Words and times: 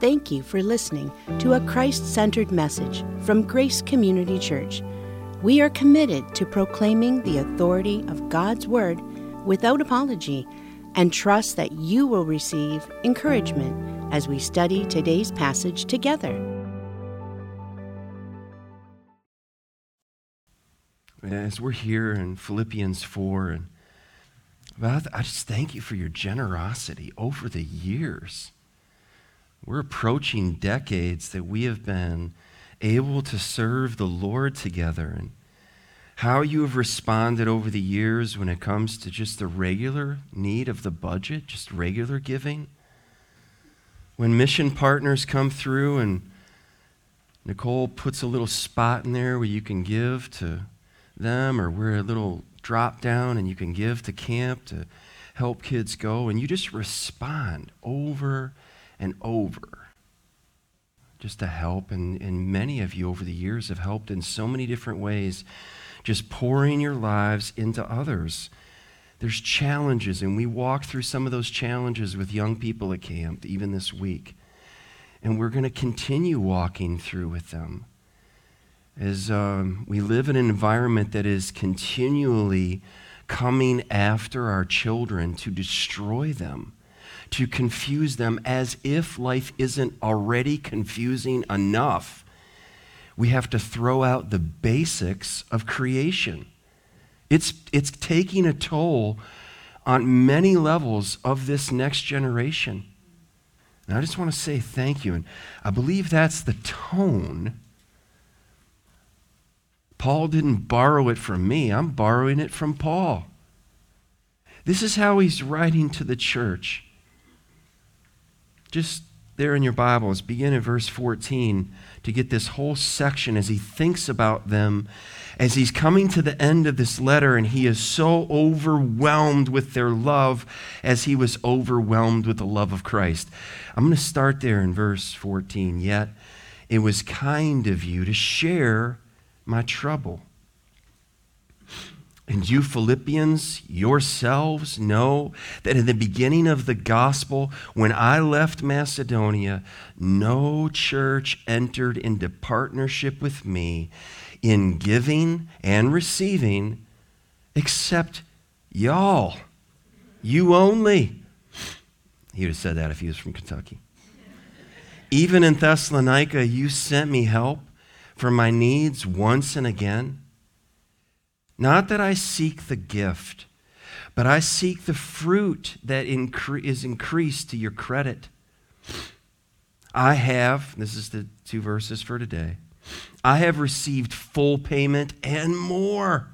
Thank 0.00 0.30
you 0.30 0.42
for 0.42 0.60
listening 0.60 1.12
to 1.38 1.52
a 1.52 1.60
Christ 1.60 2.12
centered 2.12 2.50
message 2.50 3.04
from 3.22 3.42
Grace 3.42 3.80
Community 3.80 4.40
Church. 4.40 4.82
We 5.40 5.60
are 5.60 5.70
committed 5.70 6.34
to 6.34 6.44
proclaiming 6.44 7.22
the 7.22 7.38
authority 7.38 8.04
of 8.08 8.28
God's 8.28 8.66
Word 8.66 9.00
without 9.46 9.80
apology 9.80 10.48
and 10.96 11.12
trust 11.12 11.56
that 11.56 11.72
you 11.72 12.08
will 12.08 12.24
receive 12.24 12.90
encouragement 13.04 14.12
as 14.12 14.26
we 14.26 14.40
study 14.40 14.84
today's 14.86 15.30
passage 15.30 15.84
together. 15.84 16.34
As 21.22 21.60
we're 21.60 21.70
here 21.70 22.12
in 22.12 22.34
Philippians 22.34 23.04
4, 23.04 23.48
and 23.50 23.66
I 24.82 25.22
just 25.22 25.46
thank 25.46 25.74
you 25.74 25.80
for 25.80 25.94
your 25.94 26.08
generosity 26.08 27.12
over 27.16 27.48
the 27.48 27.62
years. 27.62 28.50
We're 29.66 29.80
approaching 29.80 30.54
decades 30.54 31.30
that 31.30 31.44
we 31.44 31.64
have 31.64 31.84
been 31.84 32.34
able 32.80 33.22
to 33.22 33.38
serve 33.38 33.96
the 33.96 34.06
Lord 34.06 34.54
together 34.54 35.14
and 35.16 35.30
how 36.16 36.42
you 36.42 36.62
have 36.62 36.76
responded 36.76 37.48
over 37.48 37.70
the 37.70 37.80
years 37.80 38.38
when 38.38 38.48
it 38.48 38.60
comes 38.60 38.98
to 38.98 39.10
just 39.10 39.38
the 39.38 39.46
regular 39.46 40.18
need 40.32 40.68
of 40.68 40.82
the 40.82 40.90
budget, 40.90 41.46
just 41.46 41.72
regular 41.72 42.18
giving. 42.18 42.68
When 44.16 44.36
mission 44.36 44.70
partners 44.70 45.24
come 45.24 45.50
through 45.50 45.98
and 45.98 46.30
Nicole 47.44 47.88
puts 47.88 48.22
a 48.22 48.26
little 48.26 48.46
spot 48.46 49.04
in 49.04 49.12
there 49.12 49.38
where 49.38 49.48
you 49.48 49.60
can 49.60 49.82
give 49.82 50.30
to 50.32 50.60
them, 51.16 51.60
or 51.60 51.70
we're 51.70 51.96
a 51.96 52.02
little 52.02 52.44
drop 52.62 53.00
down 53.00 53.36
and 53.36 53.48
you 53.48 53.54
can 53.54 53.72
give 53.72 54.02
to 54.02 54.12
camp 54.12 54.66
to 54.66 54.86
help 55.34 55.62
kids 55.62 55.96
go, 55.96 56.28
and 56.28 56.38
you 56.40 56.46
just 56.46 56.72
respond 56.72 57.72
over 57.82 58.52
and 59.04 59.14
over 59.20 59.60
just 61.18 61.38
to 61.38 61.46
help. 61.46 61.90
And, 61.90 62.20
and 62.20 62.48
many 62.48 62.80
of 62.80 62.94
you 62.94 63.08
over 63.08 63.22
the 63.22 63.32
years 63.32 63.68
have 63.68 63.78
helped 63.78 64.10
in 64.10 64.22
so 64.22 64.48
many 64.48 64.66
different 64.66 64.98
ways, 64.98 65.44
just 66.02 66.30
pouring 66.30 66.80
your 66.80 66.94
lives 66.94 67.52
into 67.56 67.84
others. 67.90 68.50
There's 69.20 69.40
challenges, 69.40 70.22
and 70.22 70.36
we 70.36 70.46
walk 70.46 70.84
through 70.84 71.02
some 71.02 71.24
of 71.24 71.32
those 71.32 71.50
challenges 71.50 72.16
with 72.16 72.32
young 72.32 72.56
people 72.56 72.92
at 72.92 73.00
camp, 73.00 73.46
even 73.46 73.72
this 73.72 73.92
week. 73.92 74.36
And 75.22 75.38
we're 75.38 75.50
going 75.50 75.64
to 75.64 75.70
continue 75.70 76.40
walking 76.40 76.98
through 76.98 77.28
with 77.28 77.50
them 77.50 77.86
as 78.98 79.30
um, 79.30 79.86
we 79.88 80.00
live 80.00 80.28
in 80.28 80.36
an 80.36 80.48
environment 80.48 81.12
that 81.12 81.26
is 81.26 81.50
continually 81.50 82.82
coming 83.26 83.82
after 83.90 84.50
our 84.50 84.64
children 84.64 85.34
to 85.34 85.50
destroy 85.50 86.32
them 86.32 86.74
to 87.30 87.46
confuse 87.46 88.16
them 88.16 88.40
as 88.44 88.76
if 88.84 89.18
life 89.18 89.52
isn't 89.58 89.94
already 90.02 90.58
confusing 90.58 91.44
enough. 91.50 92.24
We 93.16 93.28
have 93.28 93.48
to 93.50 93.58
throw 93.58 94.02
out 94.02 94.30
the 94.30 94.38
basics 94.38 95.44
of 95.50 95.66
creation. 95.66 96.46
It's, 97.30 97.54
it's 97.72 97.90
taking 97.90 98.46
a 98.46 98.52
toll 98.52 99.18
on 99.86 100.26
many 100.26 100.56
levels 100.56 101.18
of 101.24 101.46
this 101.46 101.70
next 101.70 102.02
generation. 102.02 102.84
And 103.86 103.98
I 103.98 104.00
just 104.00 104.18
want 104.18 104.32
to 104.32 104.38
say 104.38 104.58
thank 104.58 105.04
you. 105.04 105.14
And 105.14 105.24
I 105.62 105.70
believe 105.70 106.10
that's 106.10 106.40
the 106.40 106.54
tone. 106.62 107.60
Paul 109.98 110.28
didn't 110.28 110.68
borrow 110.68 111.08
it 111.08 111.18
from 111.18 111.46
me, 111.48 111.70
I'm 111.70 111.90
borrowing 111.90 112.38
it 112.38 112.50
from 112.50 112.74
Paul. 112.74 113.26
This 114.64 114.82
is 114.82 114.96
how 114.96 115.18
he's 115.18 115.42
writing 115.42 115.90
to 115.90 116.04
the 116.04 116.16
church 116.16 116.83
just 118.74 119.04
there 119.36 119.54
in 119.54 119.62
your 119.62 119.72
Bibles, 119.72 120.20
begin 120.20 120.52
in 120.52 120.60
verse 120.60 120.88
14 120.88 121.72
to 122.02 122.10
get 122.10 122.30
this 122.30 122.48
whole 122.48 122.74
section 122.74 123.36
as 123.36 123.46
he 123.46 123.56
thinks 123.56 124.08
about 124.08 124.48
them, 124.48 124.88
as 125.38 125.54
he's 125.54 125.70
coming 125.70 126.08
to 126.08 126.20
the 126.20 126.40
end 126.42 126.66
of 126.66 126.76
this 126.76 126.98
letter, 126.98 127.36
and 127.36 127.46
he 127.46 127.68
is 127.68 127.78
so 127.78 128.26
overwhelmed 128.28 129.48
with 129.48 129.74
their 129.74 129.90
love 129.90 130.44
as 130.82 131.04
he 131.04 131.14
was 131.14 131.38
overwhelmed 131.44 132.26
with 132.26 132.38
the 132.38 132.44
love 132.44 132.72
of 132.72 132.82
Christ. 132.82 133.28
I'm 133.76 133.84
going 133.84 133.94
to 133.94 134.02
start 134.02 134.40
there 134.40 134.60
in 134.60 134.74
verse 134.74 135.14
14. 135.14 135.78
Yet 135.78 136.08
it 136.68 136.80
was 136.80 137.02
kind 137.02 137.68
of 137.68 137.84
you 137.84 138.04
to 138.04 138.12
share 138.12 138.98
my 139.46 139.62
trouble. 139.62 140.20
And 142.26 142.48
you, 142.48 142.62
Philippians, 142.62 143.62
yourselves 143.68 144.78
know 144.78 145.34
that 145.62 145.76
in 145.76 145.84
the 145.84 145.92
beginning 145.92 146.46
of 146.46 146.64
the 146.64 146.74
gospel, 146.74 147.52
when 147.74 147.92
I 147.92 148.18
left 148.18 148.62
Macedonia, 148.62 149.62
no 149.98 150.70
church 150.70 151.42
entered 151.46 151.98
into 151.98 152.30
partnership 152.30 153.20
with 153.20 153.44
me 153.44 153.90
in 154.40 154.78
giving 154.78 155.48
and 155.62 155.92
receiving 155.92 156.86
except 157.54 158.22
y'all. 158.70 159.36
You 160.22 160.54
only. 160.54 161.16
He 162.32 162.42
would 162.42 162.48
have 162.48 162.56
said 162.56 162.76
that 162.76 162.90
if 162.90 163.00
he 163.00 163.06
was 163.06 163.18
from 163.18 163.34
Kentucky. 163.34 163.78
Even 165.10 165.44
in 165.44 165.54
Thessalonica, 165.54 166.46
you 166.46 166.70
sent 166.70 167.10
me 167.10 167.24
help 167.24 167.60
for 168.16 168.30
my 168.30 168.50
needs 168.50 169.06
once 169.06 169.54
and 169.56 169.66
again. 169.66 170.23
Not 171.56 171.88
that 171.88 172.00
I 172.00 172.14
seek 172.14 172.66
the 172.66 172.76
gift, 172.76 173.46
but 174.14 174.26
I 174.26 174.40
seek 174.40 174.84
the 174.84 174.94
fruit 174.94 175.76
that 175.84 176.06
incre- 176.06 176.64
is 176.64 176.84
increased 176.84 177.50
to 177.50 177.56
your 177.56 177.70
credit. 177.70 178.28
I 179.94 180.14
have, 180.14 180.76
this 180.76 180.96
is 180.96 181.10
the 181.10 181.26
two 181.44 181.60
verses 181.60 182.02
for 182.02 182.18
today, 182.18 182.56
I 183.22 183.38
have 183.38 183.58
received 183.58 184.12
full 184.12 184.58
payment 184.58 185.14
and 185.22 185.56
more. 185.56 186.28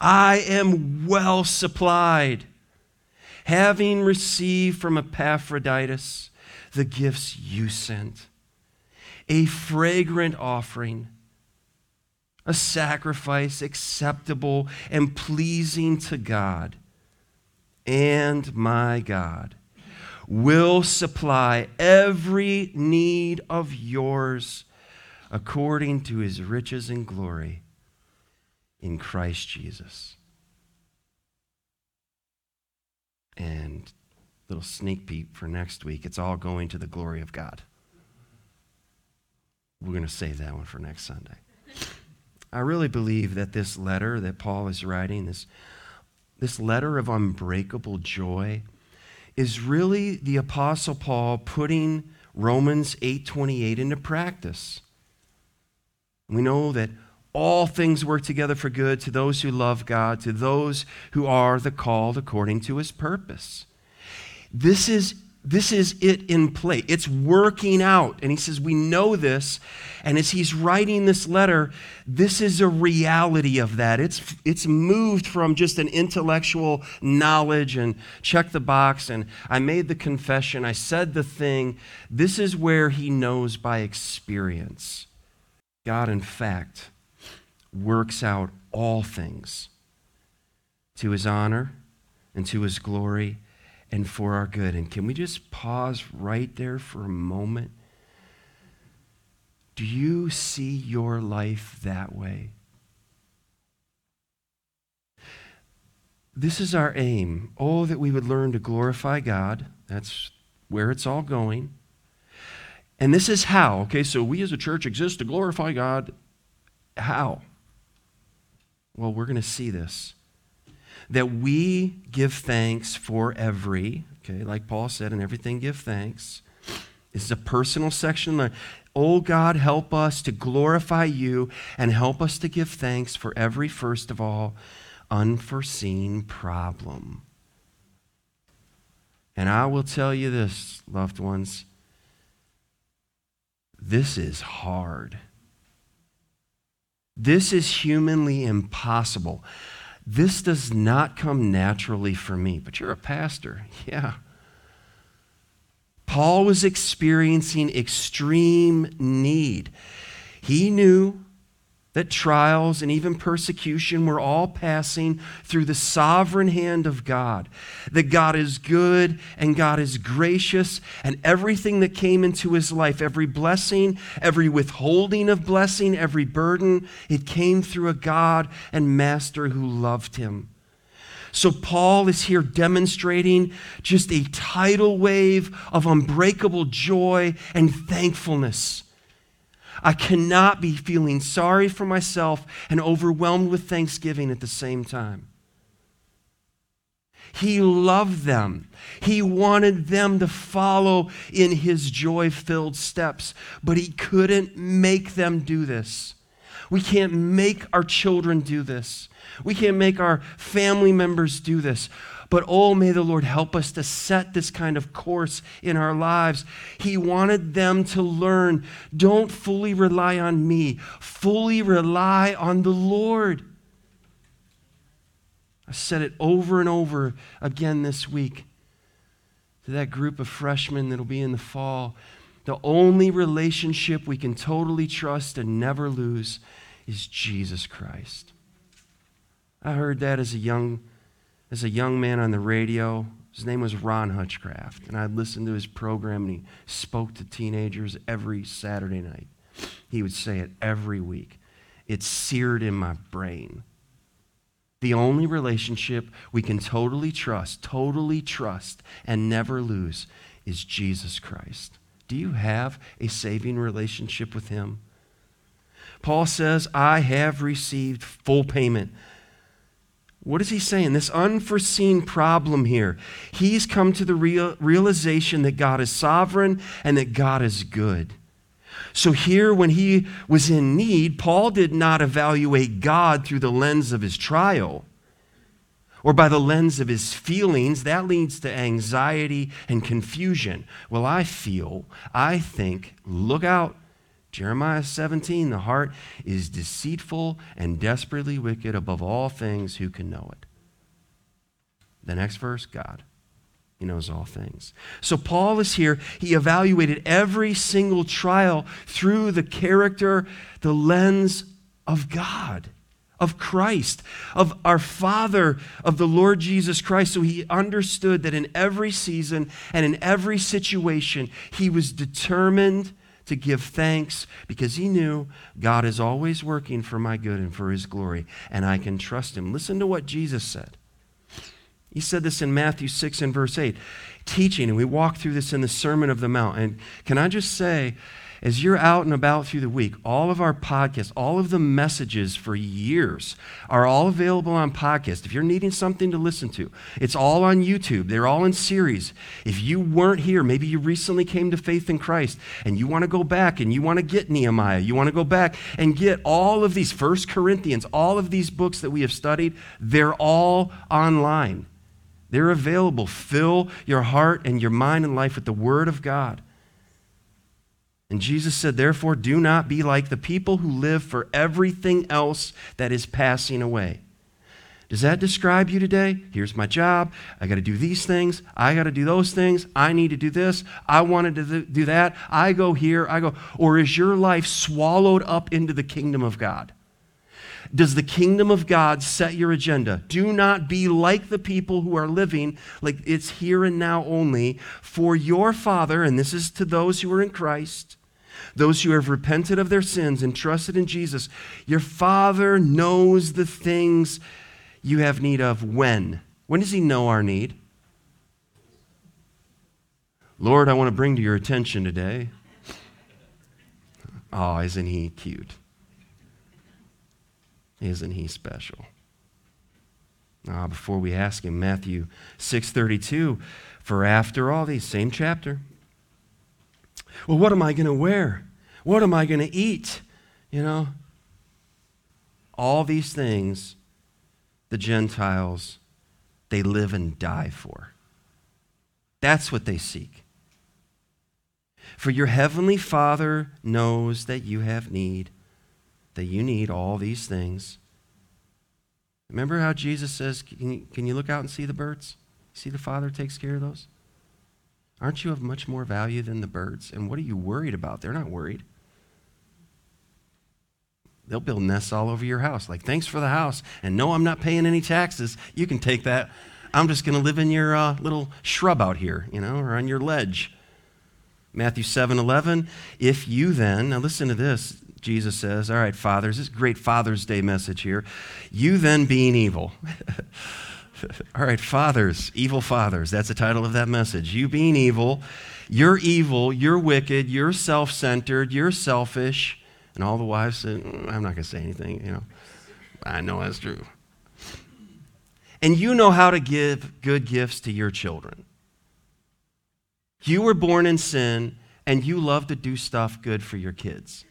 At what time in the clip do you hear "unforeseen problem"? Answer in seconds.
135.10-137.22, 271.10-272.64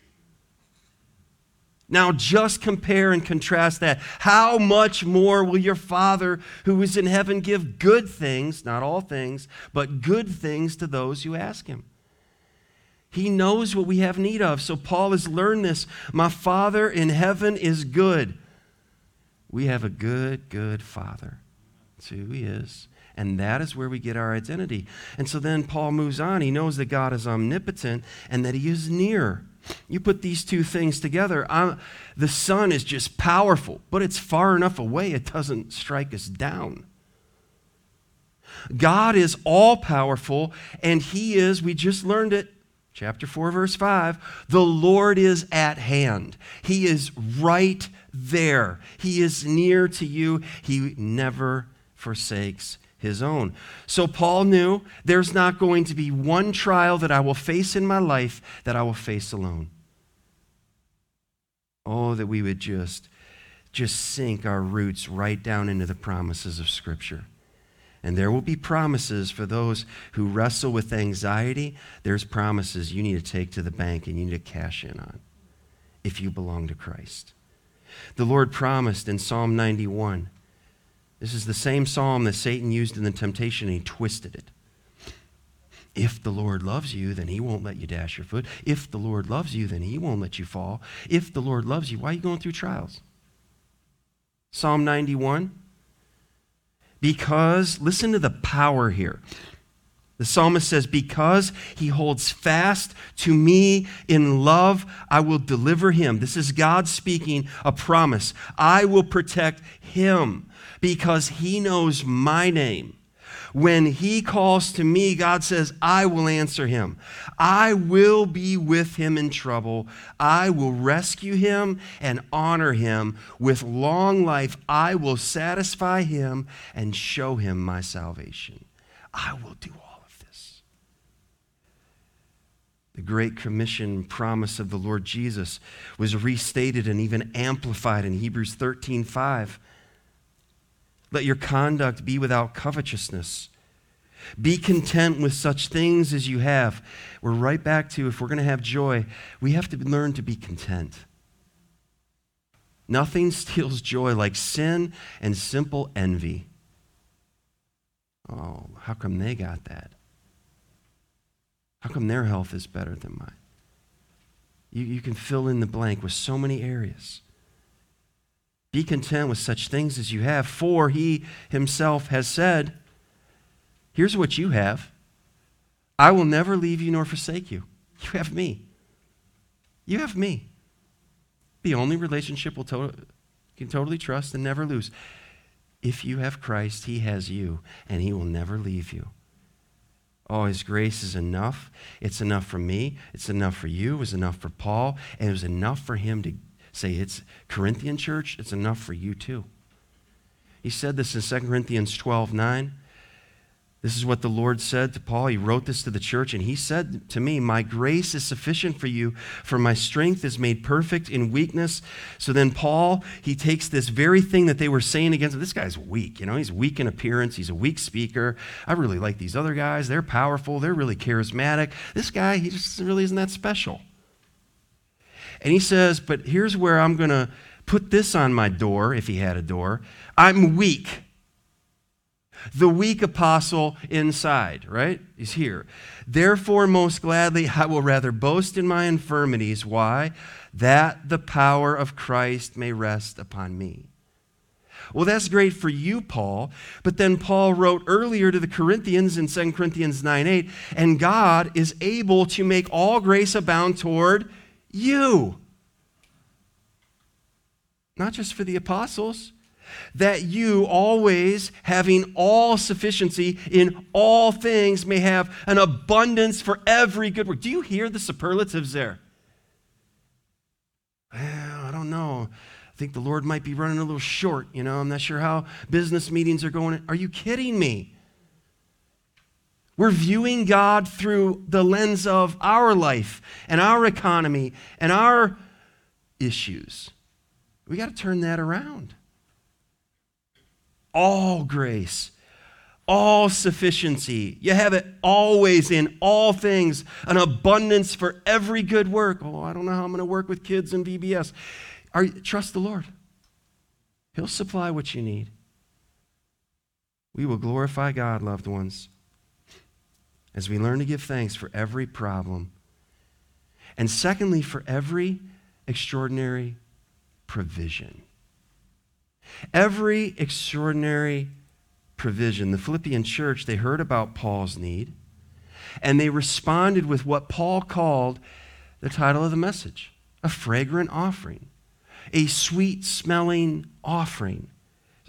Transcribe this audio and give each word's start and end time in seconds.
Now, 1.91 2.13
just 2.13 2.61
compare 2.61 3.11
and 3.11 3.23
contrast 3.23 3.81
that. 3.81 3.99
How 4.19 4.57
much 4.57 5.03
more 5.03 5.43
will 5.43 5.57
your 5.57 5.75
Father 5.75 6.39
who 6.63 6.81
is 6.81 6.95
in 6.95 7.05
heaven 7.05 7.41
give 7.41 7.79
good 7.79 8.09
things, 8.09 8.63
not 8.63 8.81
all 8.81 9.01
things, 9.01 9.49
but 9.73 10.01
good 10.01 10.29
things 10.29 10.77
to 10.77 10.87
those 10.87 11.23
who 11.23 11.35
ask 11.35 11.67
Him? 11.67 11.83
He 13.09 13.29
knows 13.29 13.75
what 13.75 13.87
we 13.87 13.97
have 13.97 14.17
need 14.17 14.41
of. 14.41 14.61
So 14.61 14.77
Paul 14.77 15.11
has 15.11 15.27
learned 15.27 15.65
this. 15.65 15.85
My 16.13 16.29
Father 16.29 16.89
in 16.89 17.09
heaven 17.09 17.57
is 17.57 17.83
good. 17.83 18.37
We 19.51 19.65
have 19.65 19.83
a 19.83 19.89
good, 19.89 20.47
good 20.47 20.81
Father. 20.81 21.39
That's 21.97 22.07
who 22.07 22.27
He 22.27 22.43
is. 22.43 22.87
And 23.17 23.37
that 23.37 23.59
is 23.59 23.75
where 23.75 23.89
we 23.89 23.99
get 23.99 24.15
our 24.15 24.33
identity. 24.33 24.87
And 25.17 25.27
so 25.27 25.39
then 25.39 25.63
Paul 25.63 25.91
moves 25.91 26.21
on. 26.21 26.39
He 26.39 26.51
knows 26.51 26.77
that 26.77 26.85
God 26.85 27.11
is 27.11 27.27
omnipotent 27.27 28.05
and 28.29 28.45
that 28.45 28.55
He 28.55 28.69
is 28.69 28.89
near. 28.89 29.45
You 29.87 29.99
put 29.99 30.21
these 30.21 30.43
two 30.43 30.63
things 30.63 30.99
together, 30.99 31.45
I'm, 31.49 31.79
the 32.17 32.27
sun 32.27 32.71
is 32.71 32.83
just 32.83 33.17
powerful, 33.17 33.81
but 33.89 34.01
it's 34.01 34.17
far 34.17 34.55
enough 34.55 34.79
away 34.79 35.11
it 35.11 35.31
doesn't 35.31 35.73
strike 35.73 36.13
us 36.13 36.25
down. 36.25 36.85
God 38.75 39.15
is 39.15 39.37
all 39.43 39.77
powerful, 39.77 40.53
and 40.83 41.01
He 41.01 41.35
is, 41.35 41.61
we 41.61 41.73
just 41.73 42.05
learned 42.05 42.33
it, 42.33 42.53
chapter 42.93 43.25
4, 43.25 43.51
verse 43.51 43.75
5, 43.75 44.45
the 44.49 44.61
Lord 44.61 45.17
is 45.17 45.45
at 45.51 45.77
hand. 45.77 46.37
He 46.61 46.85
is 46.85 47.11
right 47.17 47.87
there. 48.13 48.79
He 48.97 49.21
is 49.21 49.45
near 49.45 49.87
to 49.87 50.05
you. 50.05 50.41
He 50.61 50.93
never 50.97 51.67
forsakes 51.95 52.77
his 53.01 53.21
own. 53.21 53.53
So 53.87 54.07
Paul 54.07 54.45
knew 54.45 54.81
there's 55.03 55.33
not 55.33 55.59
going 55.59 55.83
to 55.85 55.95
be 55.95 56.11
one 56.11 56.51
trial 56.51 56.97
that 56.99 57.11
I 57.11 57.19
will 57.19 57.33
face 57.33 57.75
in 57.75 57.85
my 57.85 57.97
life 57.97 58.41
that 58.63 58.75
I 58.75 58.83
will 58.83 58.93
face 58.93 59.31
alone. 59.31 59.69
Oh, 61.85 62.13
that 62.15 62.27
we 62.27 62.41
would 62.41 62.59
just 62.59 63.09
just 63.71 63.95
sink 63.95 64.45
our 64.45 64.61
roots 64.61 65.07
right 65.07 65.41
down 65.41 65.69
into 65.69 65.85
the 65.85 65.95
promises 65.95 66.59
of 66.59 66.69
scripture. 66.69 67.25
And 68.03 68.17
there 68.17 68.31
will 68.31 68.41
be 68.41 68.55
promises 68.55 69.31
for 69.31 69.45
those 69.45 69.85
who 70.13 70.27
wrestle 70.27 70.73
with 70.73 70.91
anxiety. 70.91 71.77
There's 72.03 72.25
promises 72.25 72.93
you 72.93 73.01
need 73.01 73.23
to 73.23 73.31
take 73.31 73.51
to 73.51 73.61
the 73.61 73.71
bank 73.71 74.07
and 74.07 74.19
you 74.19 74.25
need 74.25 74.31
to 74.31 74.39
cash 74.39 74.83
in 74.83 74.99
on 74.99 75.21
if 76.03 76.19
you 76.19 76.29
belong 76.29 76.67
to 76.67 76.75
Christ. 76.75 77.33
The 78.15 78.25
Lord 78.25 78.51
promised 78.51 79.07
in 79.07 79.19
Psalm 79.19 79.55
91 79.55 80.29
this 81.21 81.35
is 81.35 81.45
the 81.45 81.53
same 81.53 81.85
psalm 81.85 82.23
that 82.23 82.33
Satan 82.33 82.71
used 82.71 82.97
in 82.97 83.03
the 83.03 83.11
temptation, 83.11 83.67
and 83.67 83.77
he 83.77 83.83
twisted 83.83 84.33
it. 84.33 84.45
If 85.93 86.23
the 86.23 86.31
Lord 86.31 86.63
loves 86.63 86.95
you, 86.95 87.13
then 87.13 87.27
he 87.27 87.39
won't 87.39 87.63
let 87.63 87.75
you 87.75 87.85
dash 87.85 88.17
your 88.17 88.25
foot. 88.25 88.45
If 88.65 88.89
the 88.89 88.97
Lord 88.97 89.29
loves 89.29 89.55
you, 89.55 89.67
then 89.67 89.83
he 89.83 89.99
won't 89.99 90.19
let 90.19 90.39
you 90.39 90.45
fall. 90.45 90.81
If 91.07 91.31
the 91.31 91.41
Lord 91.41 91.63
loves 91.63 91.91
you, 91.91 91.99
why 91.99 92.09
are 92.09 92.13
you 92.13 92.21
going 92.21 92.39
through 92.39 92.53
trials? 92.53 93.01
Psalm 94.51 94.83
91. 94.83 95.51
Because, 97.01 97.79
listen 97.79 98.13
to 98.13 98.19
the 98.19 98.31
power 98.31 98.89
here. 98.89 99.19
The 100.17 100.25
psalmist 100.25 100.67
says, 100.67 100.87
Because 100.87 101.51
he 101.75 101.87
holds 101.87 102.31
fast 102.31 102.95
to 103.17 103.33
me 103.33 103.87
in 104.07 104.43
love, 104.43 104.85
I 105.09 105.19
will 105.19 105.39
deliver 105.39 105.91
him. 105.91 106.19
This 106.19 106.35
is 106.35 106.51
God 106.51 106.87
speaking 106.87 107.47
a 107.63 107.71
promise. 107.71 108.33
I 108.57 108.85
will 108.85 109.03
protect 109.03 109.61
him 109.79 110.47
because 110.81 111.29
he 111.29 111.59
knows 111.59 112.03
my 112.03 112.49
name. 112.49 112.97
When 113.53 113.85
he 113.87 114.21
calls 114.21 114.71
to 114.73 114.83
me, 114.83 115.15
God 115.15 115.43
says, 115.43 115.73
I 115.81 116.05
will 116.05 116.27
answer 116.27 116.67
him. 116.67 116.97
I 117.37 117.73
will 117.73 118.25
be 118.25 118.55
with 118.55 118.95
him 118.95 119.17
in 119.17 119.29
trouble. 119.29 119.87
I 120.19 120.49
will 120.49 120.71
rescue 120.71 121.35
him 121.35 121.79
and 121.99 122.21
honor 122.31 122.73
him. 122.73 123.17
With 123.39 123.61
long 123.61 124.23
life, 124.23 124.57
I 124.69 124.95
will 124.95 125.17
satisfy 125.17 126.03
him 126.03 126.47
and 126.73 126.95
show 126.95 127.35
him 127.35 127.63
my 127.63 127.81
salvation. 127.81 128.65
I 129.13 129.33
will 129.33 129.55
do 129.55 129.71
all 129.83 130.03
of 130.05 130.19
this. 130.19 130.61
The 132.95 133.01
Great 133.01 133.35
Commission 133.35 134.05
promise 134.05 134.59
of 134.59 134.69
the 134.69 134.77
Lord 134.77 135.03
Jesus 135.03 135.59
was 135.97 136.15
restated 136.15 136.87
and 136.87 137.01
even 137.01 137.31
amplified 137.35 138.05
in 138.05 138.19
Hebrews 138.19 138.53
13 138.53 139.03
5. 139.03 139.59
Let 141.11 141.25
your 141.25 141.35
conduct 141.35 142.05
be 142.05 142.17
without 142.17 142.53
covetousness. 142.53 143.49
Be 144.39 144.57
content 144.57 145.19
with 145.19 145.33
such 145.33 145.67
things 145.67 146.13
as 146.13 146.27
you 146.27 146.39
have. 146.39 146.85
We're 147.21 147.31
right 147.31 147.61
back 147.61 147.89
to 147.91 148.07
if 148.07 148.21
we're 148.21 148.27
going 148.27 148.37
to 148.37 148.43
have 148.43 148.61
joy, 148.61 149.05
we 149.41 149.53
have 149.53 149.67
to 149.69 149.77
learn 149.77 150.13
to 150.13 150.21
be 150.21 150.35
content. 150.35 151.05
Nothing 152.87 153.31
steals 153.31 153.81
joy 153.81 154.15
like 154.15 154.35
sin 154.35 154.93
and 155.19 155.35
simple 155.35 155.91
envy. 155.95 156.47
Oh, 158.29 158.69
how 158.81 158.93
come 158.93 159.19
they 159.19 159.35
got 159.35 159.65
that? 159.65 159.91
How 161.79 161.89
come 161.89 162.07
their 162.07 162.25
health 162.25 162.53
is 162.53 162.67
better 162.67 162.95
than 162.95 163.17
mine? 163.19 163.35
You, 164.69 164.85
you 164.85 165.01
can 165.01 165.13
fill 165.13 165.47
in 165.47 165.59
the 165.59 165.67
blank 165.67 166.03
with 166.03 166.13
so 166.13 166.37
many 166.37 166.61
areas. 166.61 167.21
Be 168.71 168.83
content 168.83 169.27
with 169.27 169.37
such 169.37 169.67
things 169.67 169.99
as 169.99 170.13
you 170.13 170.21
have, 170.21 170.47
for 170.47 170.89
he 170.89 171.25
himself 171.49 172.07
has 172.07 172.27
said, 172.27 172.73
Here's 173.91 174.15
what 174.15 174.37
you 174.37 174.49
have 174.49 174.91
I 175.99 176.11
will 176.11 176.25
never 176.25 176.55
leave 176.55 176.81
you 176.81 176.91
nor 176.91 177.05
forsake 177.05 177.51
you. 177.51 177.63
You 178.01 178.17
have 178.17 178.33
me. 178.33 178.65
You 179.85 179.99
have 179.99 180.15
me. 180.15 180.49
The 181.61 181.75
only 181.75 181.95
relationship 181.95 182.55
we'll 182.55 182.63
to- 182.65 182.93
can 183.55 183.67
totally 183.67 183.99
trust 183.99 184.33
and 184.33 184.43
never 184.43 184.65
lose. 184.65 184.89
If 185.83 186.03
you 186.03 186.17
have 186.17 186.41
Christ, 186.41 186.85
he 186.85 186.99
has 186.99 187.29
you, 187.29 187.59
and 187.87 188.01
he 188.01 188.13
will 188.13 188.25
never 188.25 188.57
leave 188.57 188.91
you. 188.93 189.09
Oh, 190.29 190.45
his 190.45 190.63
grace 190.63 191.03
is 191.03 191.15
enough. 191.15 191.69
It's 191.99 192.21
enough 192.21 192.45
for 192.45 192.57
me. 192.57 192.97
It's 193.13 193.29
enough 193.29 193.55
for 193.55 193.67
you. 193.67 193.95
It 193.95 193.99
was 193.99 194.13
enough 194.13 194.37
for 194.37 194.49
Paul. 194.49 194.97
And 195.19 195.27
it 195.27 195.31
was 195.33 195.43
enough 195.43 195.79
for 195.79 195.97
him 195.97 196.21
to 196.21 196.33
say, 196.71 196.93
it's 196.93 197.21
Corinthian 197.47 197.97
church, 197.97 198.37
it's 198.39 198.53
enough 198.53 198.79
for 198.79 198.93
you 198.93 199.13
too. 199.13 199.45
He 200.61 200.69
said 200.69 200.95
this 200.95 201.15
in 201.15 201.39
2 201.39 201.47
Corinthians 201.47 201.97
12 201.97 202.33
9. 202.33 202.73
This 203.81 203.97
is 203.97 204.05
what 204.05 204.21
the 204.21 204.29
Lord 204.29 204.61
said 204.61 204.93
to 204.93 204.99
Paul. 204.99 205.25
He 205.25 205.37
wrote 205.37 205.65
this 205.65 205.81
to 205.83 205.89
the 205.89 205.99
church, 205.99 206.35
and 206.35 206.43
he 206.43 206.55
said 206.55 207.09
to 207.09 207.19
me, 207.19 207.39
My 207.39 207.63
grace 207.63 208.13
is 208.13 208.23
sufficient 208.23 208.79
for 208.79 208.85
you, 208.85 209.11
for 209.43 209.57
my 209.57 209.73
strength 209.73 210.23
is 210.23 210.37
made 210.37 210.63
perfect 210.63 211.09
in 211.09 211.31
weakness. 211.31 211.81
So 212.19 212.31
then, 212.31 212.51
Paul, 212.51 213.03
he 213.23 213.33
takes 213.33 213.67
this 213.67 213.89
very 213.89 214.21
thing 214.21 214.45
that 214.45 214.59
they 214.59 214.69
were 214.69 214.81
saying 214.81 215.15
against 215.15 215.33
him. 215.33 215.39
This 215.39 215.53
guy's 215.53 215.79
weak. 215.79 216.19
You 216.19 216.27
know, 216.27 216.35
he's 216.35 216.51
weak 216.51 216.79
in 216.79 216.85
appearance, 216.85 217.37
he's 217.37 217.49
a 217.49 217.55
weak 217.55 217.79
speaker. 217.79 218.35
I 218.67 218.73
really 218.73 218.99
like 218.99 219.17
these 219.17 219.35
other 219.35 219.55
guys. 219.55 219.87
They're 219.87 220.03
powerful, 220.03 220.59
they're 220.59 220.75
really 220.75 220.95
charismatic. 220.95 221.71
This 221.95 222.11
guy, 222.11 222.37
he 222.37 222.51
just 222.51 222.79
really 222.79 223.03
isn't 223.03 223.17
that 223.17 223.31
special. 223.31 223.81
And 225.41 225.51
he 225.51 225.59
says, 225.59 225.99
But 225.99 226.21
here's 226.27 226.55
where 226.55 226.79
I'm 226.79 226.95
going 226.95 227.09
to 227.09 227.29
put 227.65 227.91
this 227.91 228.15
on 228.15 228.33
my 228.33 228.49
door, 228.49 228.93
if 228.93 229.07
he 229.07 229.17
had 229.17 229.37
a 229.37 229.41
door. 229.41 229.81
I'm 230.17 230.55
weak. 230.55 231.03
The 232.55 232.69
weak 232.69 233.01
apostle 233.01 233.77
inside, 233.89 234.65
right? 234.67 234.99
Is 235.17 235.33
here. 235.33 235.67
Therefore, 236.07 236.65
most 236.65 237.01
gladly, 237.01 237.49
I 237.55 237.65
will 237.65 237.81
rather 237.81 238.11
boast 238.11 238.57
in 238.57 238.67
my 238.67 238.85
infirmities. 238.85 239.65
Why? 239.65 240.11
That 240.53 241.09
the 241.09 241.19
power 241.19 241.75
of 241.75 241.95
Christ 241.95 242.57
may 242.57 242.73
rest 242.73 243.19
upon 243.19 243.57
me. 243.57 243.87
Well, 244.93 245.05
that's 245.05 245.29
great 245.29 245.53
for 245.53 245.69
you, 245.69 246.01
Paul. 246.01 246.51
But 246.83 246.97
then 246.97 247.17
Paul 247.17 247.53
wrote 247.53 247.83
earlier 247.87 248.31
to 248.31 248.39
the 248.39 248.47
Corinthians 248.47 249.17
in 249.17 249.27
2 249.27 249.51
Corinthians 249.53 250.03
9 250.03 250.27
8, 250.27 250.49
and 250.75 250.99
God 250.99 251.51
is 251.55 251.75
able 251.79 252.25
to 252.27 252.43
make 252.43 252.67
all 252.71 252.99
grace 252.99 253.35
abound 253.35 253.77
toward 253.77 254.29
you. 254.73 255.37
Not 257.97 258.13
just 258.13 258.33
for 258.33 258.43
the 258.43 258.55
apostles, 258.55 259.33
that 259.95 260.23
you 260.23 260.65
always, 260.65 261.51
having 261.63 262.11
all 262.15 262.57
sufficiency 262.57 263.37
in 263.49 263.87
all 263.93 264.31
things, 264.31 264.85
may 264.85 264.99
have 264.99 265.35
an 265.47 265.57
abundance 265.57 266.41
for 266.41 266.59
every 266.65 267.09
good 267.09 267.27
work. 267.27 267.39
Do 267.41 267.49
you 267.49 267.61
hear 267.61 267.89
the 267.89 267.99
superlatives 267.99 268.73
there? 268.73 268.99
Well, 271.13 271.65
I 271.65 271.71
don't 271.71 271.89
know. 271.89 272.29
I 272.31 272.77
think 272.77 272.93
the 272.93 272.99
Lord 272.99 273.25
might 273.25 273.43
be 273.43 273.53
running 273.53 273.77
a 273.77 273.83
little 273.83 273.99
short. 273.99 274.47
You 274.53 274.63
know, 274.63 274.79
I'm 274.79 274.89
not 274.89 275.01
sure 275.01 275.19
how 275.19 275.45
business 275.69 276.09
meetings 276.09 276.43
are 276.43 276.49
going. 276.49 276.83
Are 276.87 276.95
you 276.95 277.09
kidding 277.09 277.59
me? 277.59 277.93
We're 279.77 279.91
viewing 279.91 280.45
God 280.45 280.87
through 280.87 281.45
the 281.47 281.63
lens 281.63 282.05
of 282.05 282.37
our 282.41 282.75
life 282.75 283.21
and 283.47 283.59
our 283.59 283.85
economy 283.85 284.53
and 284.77 284.91
our 284.91 285.37
issues. 286.19 286.91
We 287.67 287.77
got 287.77 287.89
to 287.89 287.95
turn 287.95 288.21
that 288.21 288.39
around 288.39 288.95
all 290.93 291.43
grace, 291.43 292.11
all 292.87 293.29
sufficiency. 293.29 294.37
You 294.41 294.53
have 294.53 294.73
it 294.73 294.85
always 295.01 295.71
in 295.71 295.97
all 296.01 296.33
things, 296.33 296.83
an 297.07 297.17
abundance 297.17 297.95
for 297.95 298.21
every 298.25 298.63
good 298.63 298.91
work. 298.91 299.19
Oh, 299.21 299.41
I 299.41 299.53
don't 299.53 299.65
know 299.65 299.71
how 299.71 299.85
I'm 299.85 299.91
going 299.91 299.99
to 299.99 300.05
work 300.05 300.27
with 300.27 300.43
kids 300.43 300.73
in 300.73 300.83
VBS. 300.83 301.31
Are, 301.93 302.07
trust 302.07 302.53
the 302.53 302.59
Lord. 302.59 302.85
He'll 304.13 304.27
supply 304.27 304.71
what 304.71 304.93
you 304.93 305.01
need. 305.01 305.29
We 307.13 307.25
will 307.25 307.37
glorify 307.37 307.91
God, 307.91 308.21
loved 308.21 308.47
ones, 308.47 308.89
as 310.33 310.49
we 310.49 310.57
learn 310.57 310.79
to 310.79 310.85
give 310.85 311.03
thanks 311.03 311.35
for 311.35 311.49
every 311.53 311.85
problem. 311.85 312.51
And 313.77 313.89
secondly, 313.89 314.41
for 314.41 314.63
every 314.67 315.19
extraordinary 315.67 316.57
provision. 317.27 318.03
Every 319.53 320.13
extraordinary 320.17 321.29
provision. 321.97 322.51
The 322.51 322.57
Philippian 322.57 323.03
church, 323.03 323.45
they 323.45 323.55
heard 323.55 323.79
about 323.79 324.15
Paul's 324.15 324.57
need, 324.57 324.93
and 325.81 325.99
they 325.99 326.09
responded 326.09 326.85
with 326.85 327.05
what 327.05 327.29
Paul 327.29 327.61
called 327.61 328.19
the 328.81 328.89
title 328.89 329.23
of 329.23 329.31
the 329.31 329.37
message 329.37 329.93
a 330.23 330.29
fragrant 330.29 330.89
offering, 330.91 331.47
a 332.13 332.27
sweet 332.27 332.83
smelling 332.83 333.65
offering. 333.83 334.49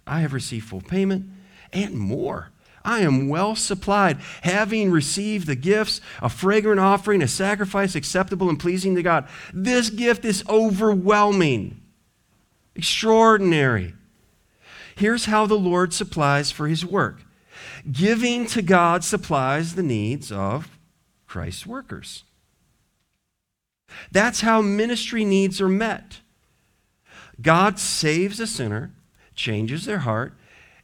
I 0.07 0.21
have 0.21 0.33
received 0.33 0.69
full 0.69 0.81
payment 0.81 1.27
and 1.73 1.95
more. 1.95 2.52
I 2.85 3.01
am 3.01 3.29
well 3.29 3.55
supplied, 3.55 4.19
having 4.43 4.91
received 4.91 5.47
the 5.47 5.57
gifts, 5.57 6.01
a 6.21 6.29
fragrant 6.29 6.81
offering, 6.81 7.23
a 7.23 7.29
sacrifice 7.29 7.95
acceptable 7.95 8.49
and 8.49 8.59
pleasing 8.59 8.95
to 8.97 9.03
God. 9.03 9.29
This 9.53 9.91
gift 9.91 10.25
is 10.25 10.45
overwhelming, 10.49 11.81
extraordinary. 12.75 13.95
Here's 14.97 15.27
how 15.27 15.47
the 15.47 15.59
Lord 15.59 15.95
supplies 15.95 16.51
for 16.51 16.69
his 16.69 16.85
work 16.85 17.21
giving 17.91 18.47
to 18.47 18.63
God 18.63 19.03
supplies 19.03 19.75
the 19.75 19.83
needs 19.83 20.31
of 20.31 20.79
Christ's 21.27 21.67
workers. 21.67 22.25
That's 24.11 24.43
how 24.43 24.63
ministry 24.63 25.25
needs 25.25 25.61
are 25.61 25.69
met. 25.69 26.21
God 27.41 27.79
saves 27.79 28.39
a 28.41 28.47
sinner, 28.47 28.93
changes 29.35 29.85
their 29.85 30.01
heart, 30.01 30.35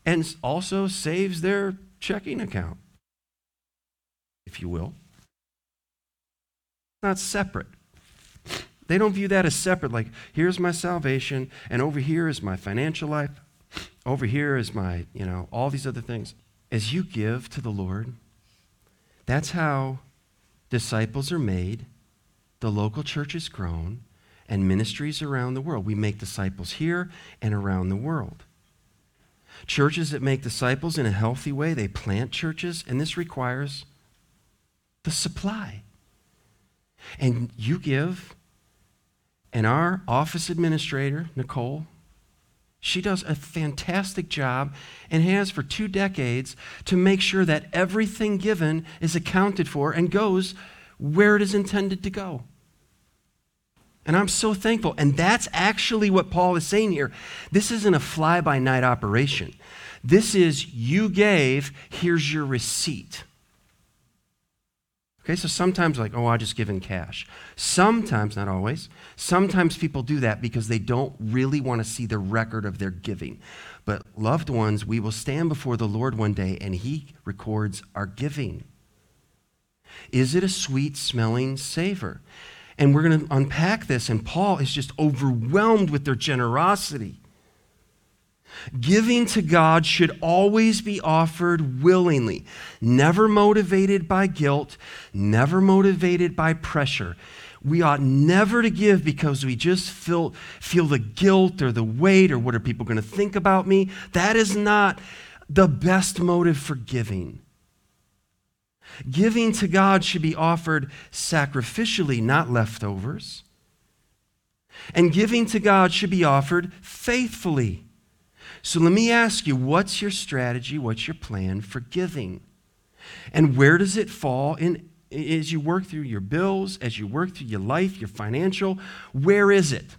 and 0.05 0.35
also 0.43 0.89
saves 0.89 1.41
their 1.41 1.77
checking 2.01 2.41
account, 2.41 2.79
if 4.47 4.61
you 4.61 4.69
will. 4.69 4.95
Not 7.03 7.19
separate. 7.19 7.67
They 8.87 8.99
don't 8.99 9.13
view 9.13 9.29
that 9.29 9.45
as 9.45 9.55
separate, 9.55 9.93
like, 9.93 10.09
here's 10.33 10.59
my 10.59 10.73
salvation, 10.73 11.51
and 11.69 11.83
over 11.83 12.01
here 12.01 12.27
is 12.27 12.43
my 12.43 12.57
financial 12.57 13.09
life. 13.09 13.41
Over 14.07 14.25
here 14.25 14.57
is 14.57 14.75
my, 14.75 15.05
you 15.13 15.27
know, 15.27 15.49
all 15.53 15.69
these 15.69 15.87
other 15.87 16.01
things. 16.01 16.35
As 16.73 16.93
you 16.95 17.05
give 17.05 17.51
to 17.51 17.61
the 17.61 17.71
Lord, 17.71 18.15
that's 19.27 19.51
how 19.51 19.99
disciples 20.71 21.31
are 21.31 21.39
made, 21.39 21.85
the 22.61 22.71
local 22.71 23.03
church 23.03 23.35
is 23.35 23.51
grown, 23.51 24.01
and 24.49 24.67
ministries 24.67 25.21
around 25.21 25.53
the 25.53 25.61
world. 25.61 25.85
We 25.85 25.95
make 25.95 26.19
disciples 26.19 26.73
here 26.73 27.11
and 27.43 27.53
around 27.53 27.91
the 27.91 27.97
world. 27.97 28.45
Churches 29.67 30.11
that 30.11 30.23
make 30.23 30.43
disciples 30.43 30.99
in 30.99 31.07
a 31.07 31.11
healthy 31.11 31.53
way, 31.53 31.75
they 31.75 31.89
plant 31.89 32.31
churches, 32.31 32.85
and 32.87 33.01
this 33.01 33.17
requires 33.17 33.85
the 35.03 35.11
supply. 35.11 35.83
And 37.19 37.51
you 37.57 37.79
give, 37.79 38.35
and 39.53 39.67
our 39.67 40.03
office 40.07 40.51
administrator, 40.51 41.31
Nicole, 41.37 41.87
she 42.81 43.01
does 43.01 43.23
a 43.25 43.35
fantastic 43.35 44.29
job 44.29 44.75
and 45.11 45.23
has 45.25 45.51
for 45.51 45.63
two 45.63 45.89
decades 45.89 46.55
to 46.85 46.97
make 46.97 47.21
sure 47.21 47.45
that 47.45 47.67
everything 47.73 48.39
given 48.39 48.87
is 49.01 49.17
accounted 49.17 49.69
for 49.69 49.93
and 49.93 50.11
goes 50.11 50.55
where 50.99 51.37
it 51.37 51.43
is 51.43 51.55
intended 51.55 52.03
to 52.05 52.11
go. 52.11 52.45
And 54.09 54.17
I'm 54.17 54.29
so 54.29 54.55
thankful. 54.55 54.95
And 54.97 55.19
that's 55.19 55.49
actually 55.53 56.09
what 56.09 56.31
Paul 56.31 56.57
is 56.57 56.67
saying 56.67 56.93
here. 56.93 57.13
This 57.53 57.71
isn't 57.71 57.93
a 57.93 58.01
fly 58.01 58.41
by 58.41 58.59
night 58.59 58.83
operation. 58.83 59.55
This 60.03 60.35
is 60.35 60.73
you 60.73 61.11
gave, 61.11 61.73
here's 61.91 62.33
your 62.33 62.47
receipt. 62.47 63.25
Okay, 65.23 65.37
so 65.37 65.47
sometimes, 65.47 65.99
like, 65.99 66.17
oh, 66.17 66.25
I 66.25 66.39
just 66.39 66.57
give 66.57 66.71
in 66.71 66.81
cash. 66.81 67.27
Sometimes, 67.55 68.35
not 68.35 68.49
always, 68.49 68.89
sometimes 69.15 69.77
people 69.77 70.03
do 70.03 70.21
that 70.21 70.41
because 70.41 70.69
they 70.69 70.79
don't 70.79 71.15
really 71.21 71.61
want 71.61 71.85
to 71.85 71.91
see 71.91 72.07
the 72.07 72.17
record 72.17 72.65
of 72.65 72.79
their 72.79 72.91
giving. 72.91 73.39
But, 73.85 74.05
loved 74.17 74.49
ones, 74.49 74.87
we 74.87 75.01
will 75.01 75.13
stand 75.13 75.51
before 75.51 75.77
the 75.77 75.87
Lord 75.87 76.17
one 76.17 76.33
day 76.33 76.57
and 76.63 76.75
He 76.75 77.09
records 77.27 77.83
our 77.95 78.07
giving. 78.07 78.65
Is 80.11 80.35
it 80.35 80.43
a 80.43 80.49
sweet 80.49 80.97
smelling 80.97 81.59
savor? 81.59 82.23
And 82.79 82.95
we're 82.95 83.03
going 83.03 83.27
to 83.27 83.35
unpack 83.35 83.87
this, 83.87 84.09
and 84.09 84.25
Paul 84.25 84.59
is 84.59 84.73
just 84.73 84.93
overwhelmed 84.99 85.91
with 85.91 86.05
their 86.05 86.15
generosity. 86.15 87.21
Giving 88.79 89.27
to 89.27 89.43
God 89.43 89.85
should 89.85 90.17
always 90.21 90.81
be 90.81 91.01
offered 91.01 91.83
willingly, 91.83 92.45
never 92.81 93.29
motivated 93.29 94.09
by 94.09 94.27
guilt, 94.27 94.77
never 95.13 95.61
motivated 95.61 96.35
by 96.37 96.55
pressure. 96.55 97.17
We 97.63 97.83
ought 97.83 98.01
never 98.01 98.63
to 98.63 98.71
give 98.71 99.05
because 99.05 99.45
we 99.45 99.57
just 99.57 99.91
feel, 99.91 100.31
feel 100.61 100.87
the 100.87 100.99
guilt 100.99 101.61
or 101.61 101.73
the 101.73 101.85
weight 101.85 102.31
or 102.31 102.39
what 102.39 102.55
are 102.55 102.61
people 102.61 102.87
going 102.87 102.97
to 102.97 103.03
think 103.03 103.35
about 103.35 103.67
me. 103.67 103.91
That 104.13 104.37
is 104.37 104.57
not 104.57 105.01
the 105.49 105.67
best 105.67 106.21
motive 106.21 106.57
for 106.57 106.77
giving. 106.77 107.41
Giving 109.11 109.53
to 109.53 109.69
God 109.69 110.05
should 110.05 110.23
be 110.23 110.35
offered 110.35 110.91
sacrificially, 111.11 112.23
not 112.23 112.51
leftovers. 112.51 113.45
And 114.95 115.13
giving 115.13 115.47
to 115.47 115.59
God 115.59 115.93
should 115.93 116.11
be 116.11 116.25
offered 116.25 116.73
faithfully 116.81 117.85
so 118.63 118.81
let 118.81 118.93
me 118.93 119.11
ask 119.11 119.47
you 119.47 119.57
what's 119.57 120.03
your 120.03 120.11
strategy? 120.11 120.79
What's 120.79 121.07
your 121.07 121.15
plan 121.15 121.61
for 121.61 121.81
giving? 121.81 122.43
And 123.33 123.57
where 123.57 123.79
does 123.79 123.97
it 123.97 124.11
fall 124.11 124.57
in 124.57 124.89
as 125.11 125.53
you 125.53 125.61
work 125.61 125.87
through 125.87 126.03
your 126.03 126.21
bills, 126.21 126.79
as 126.79 126.99
you 126.99 127.07
work 127.07 127.35
through 127.35 127.47
your 127.47 127.61
life, 127.61 127.99
your 127.99 128.09
financial? 128.09 128.79
Where 129.13 129.51
is 129.51 129.73
it? 129.73 129.97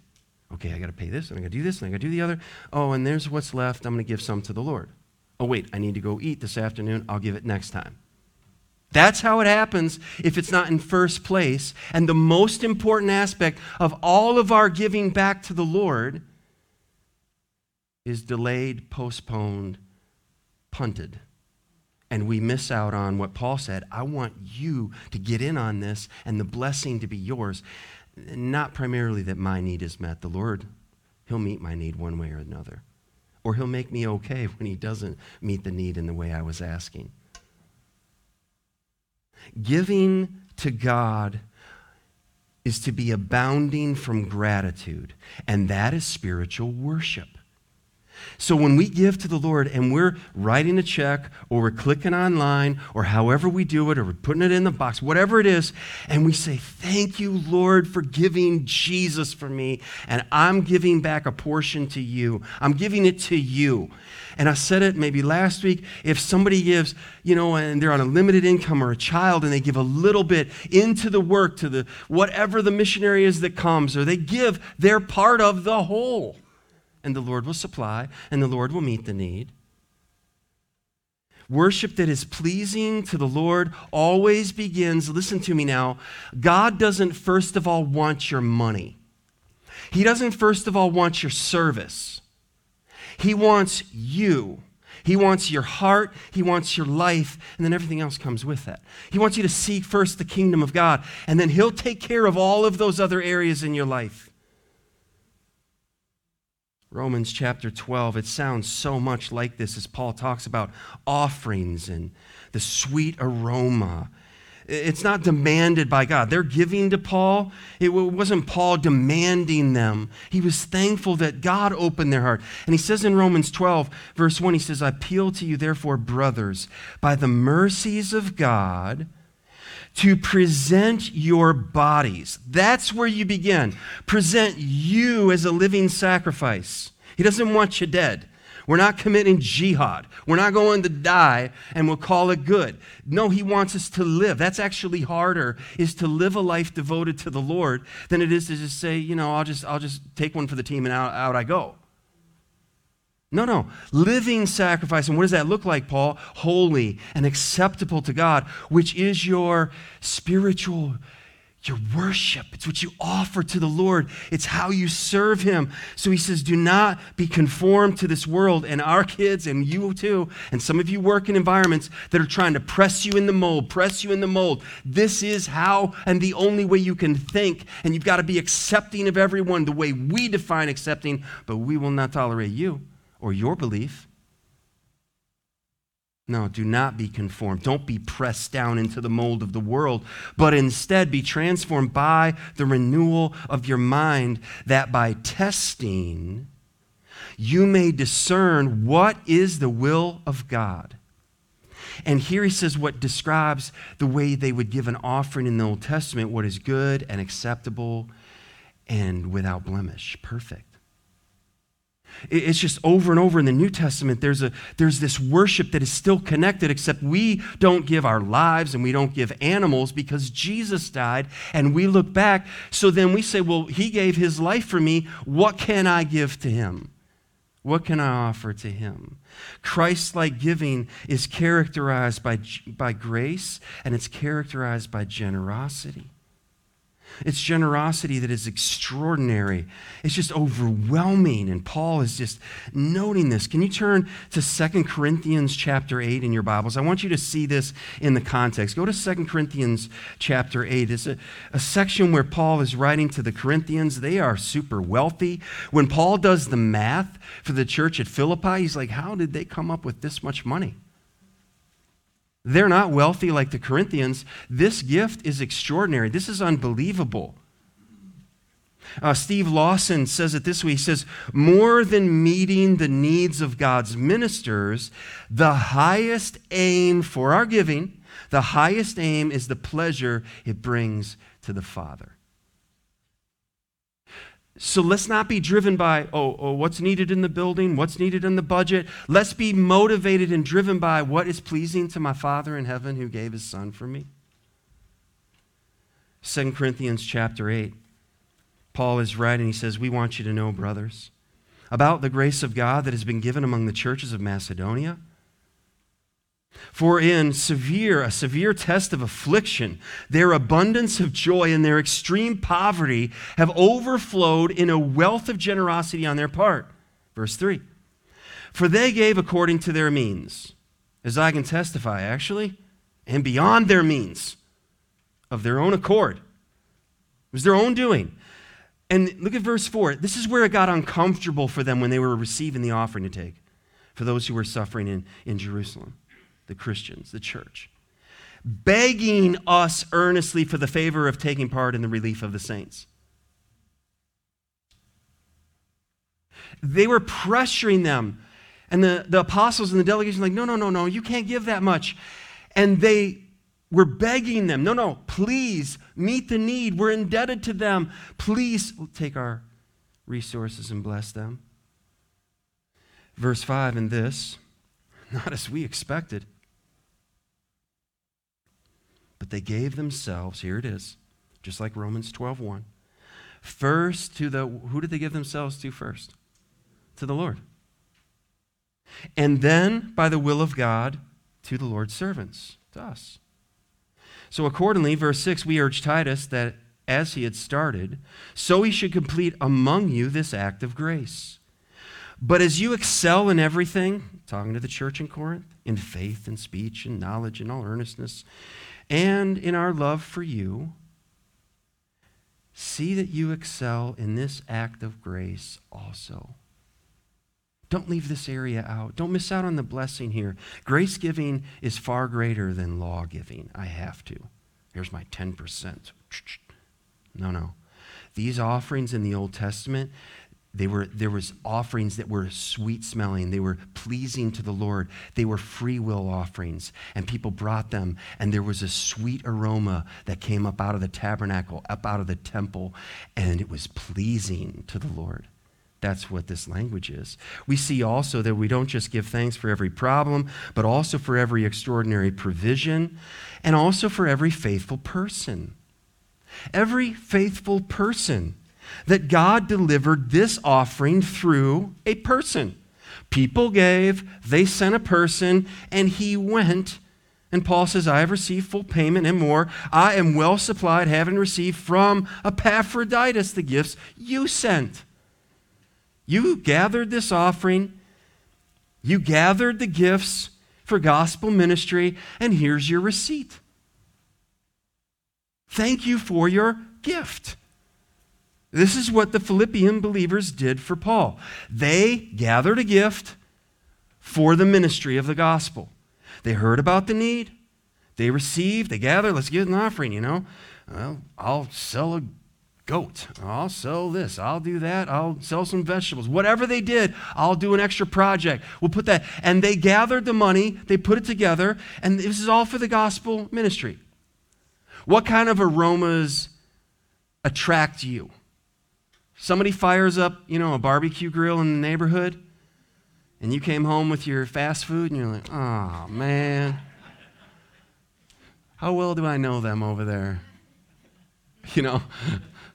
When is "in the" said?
35.98-36.14, 54.52-54.72, 173.12-173.32, 174.12-174.28, 205.48-205.64, 213.40-213.52, 248.02-248.22, 287.12-287.30, 288.26-288.42, 341.76-341.88, 418.94-419.16, 511.42-511.68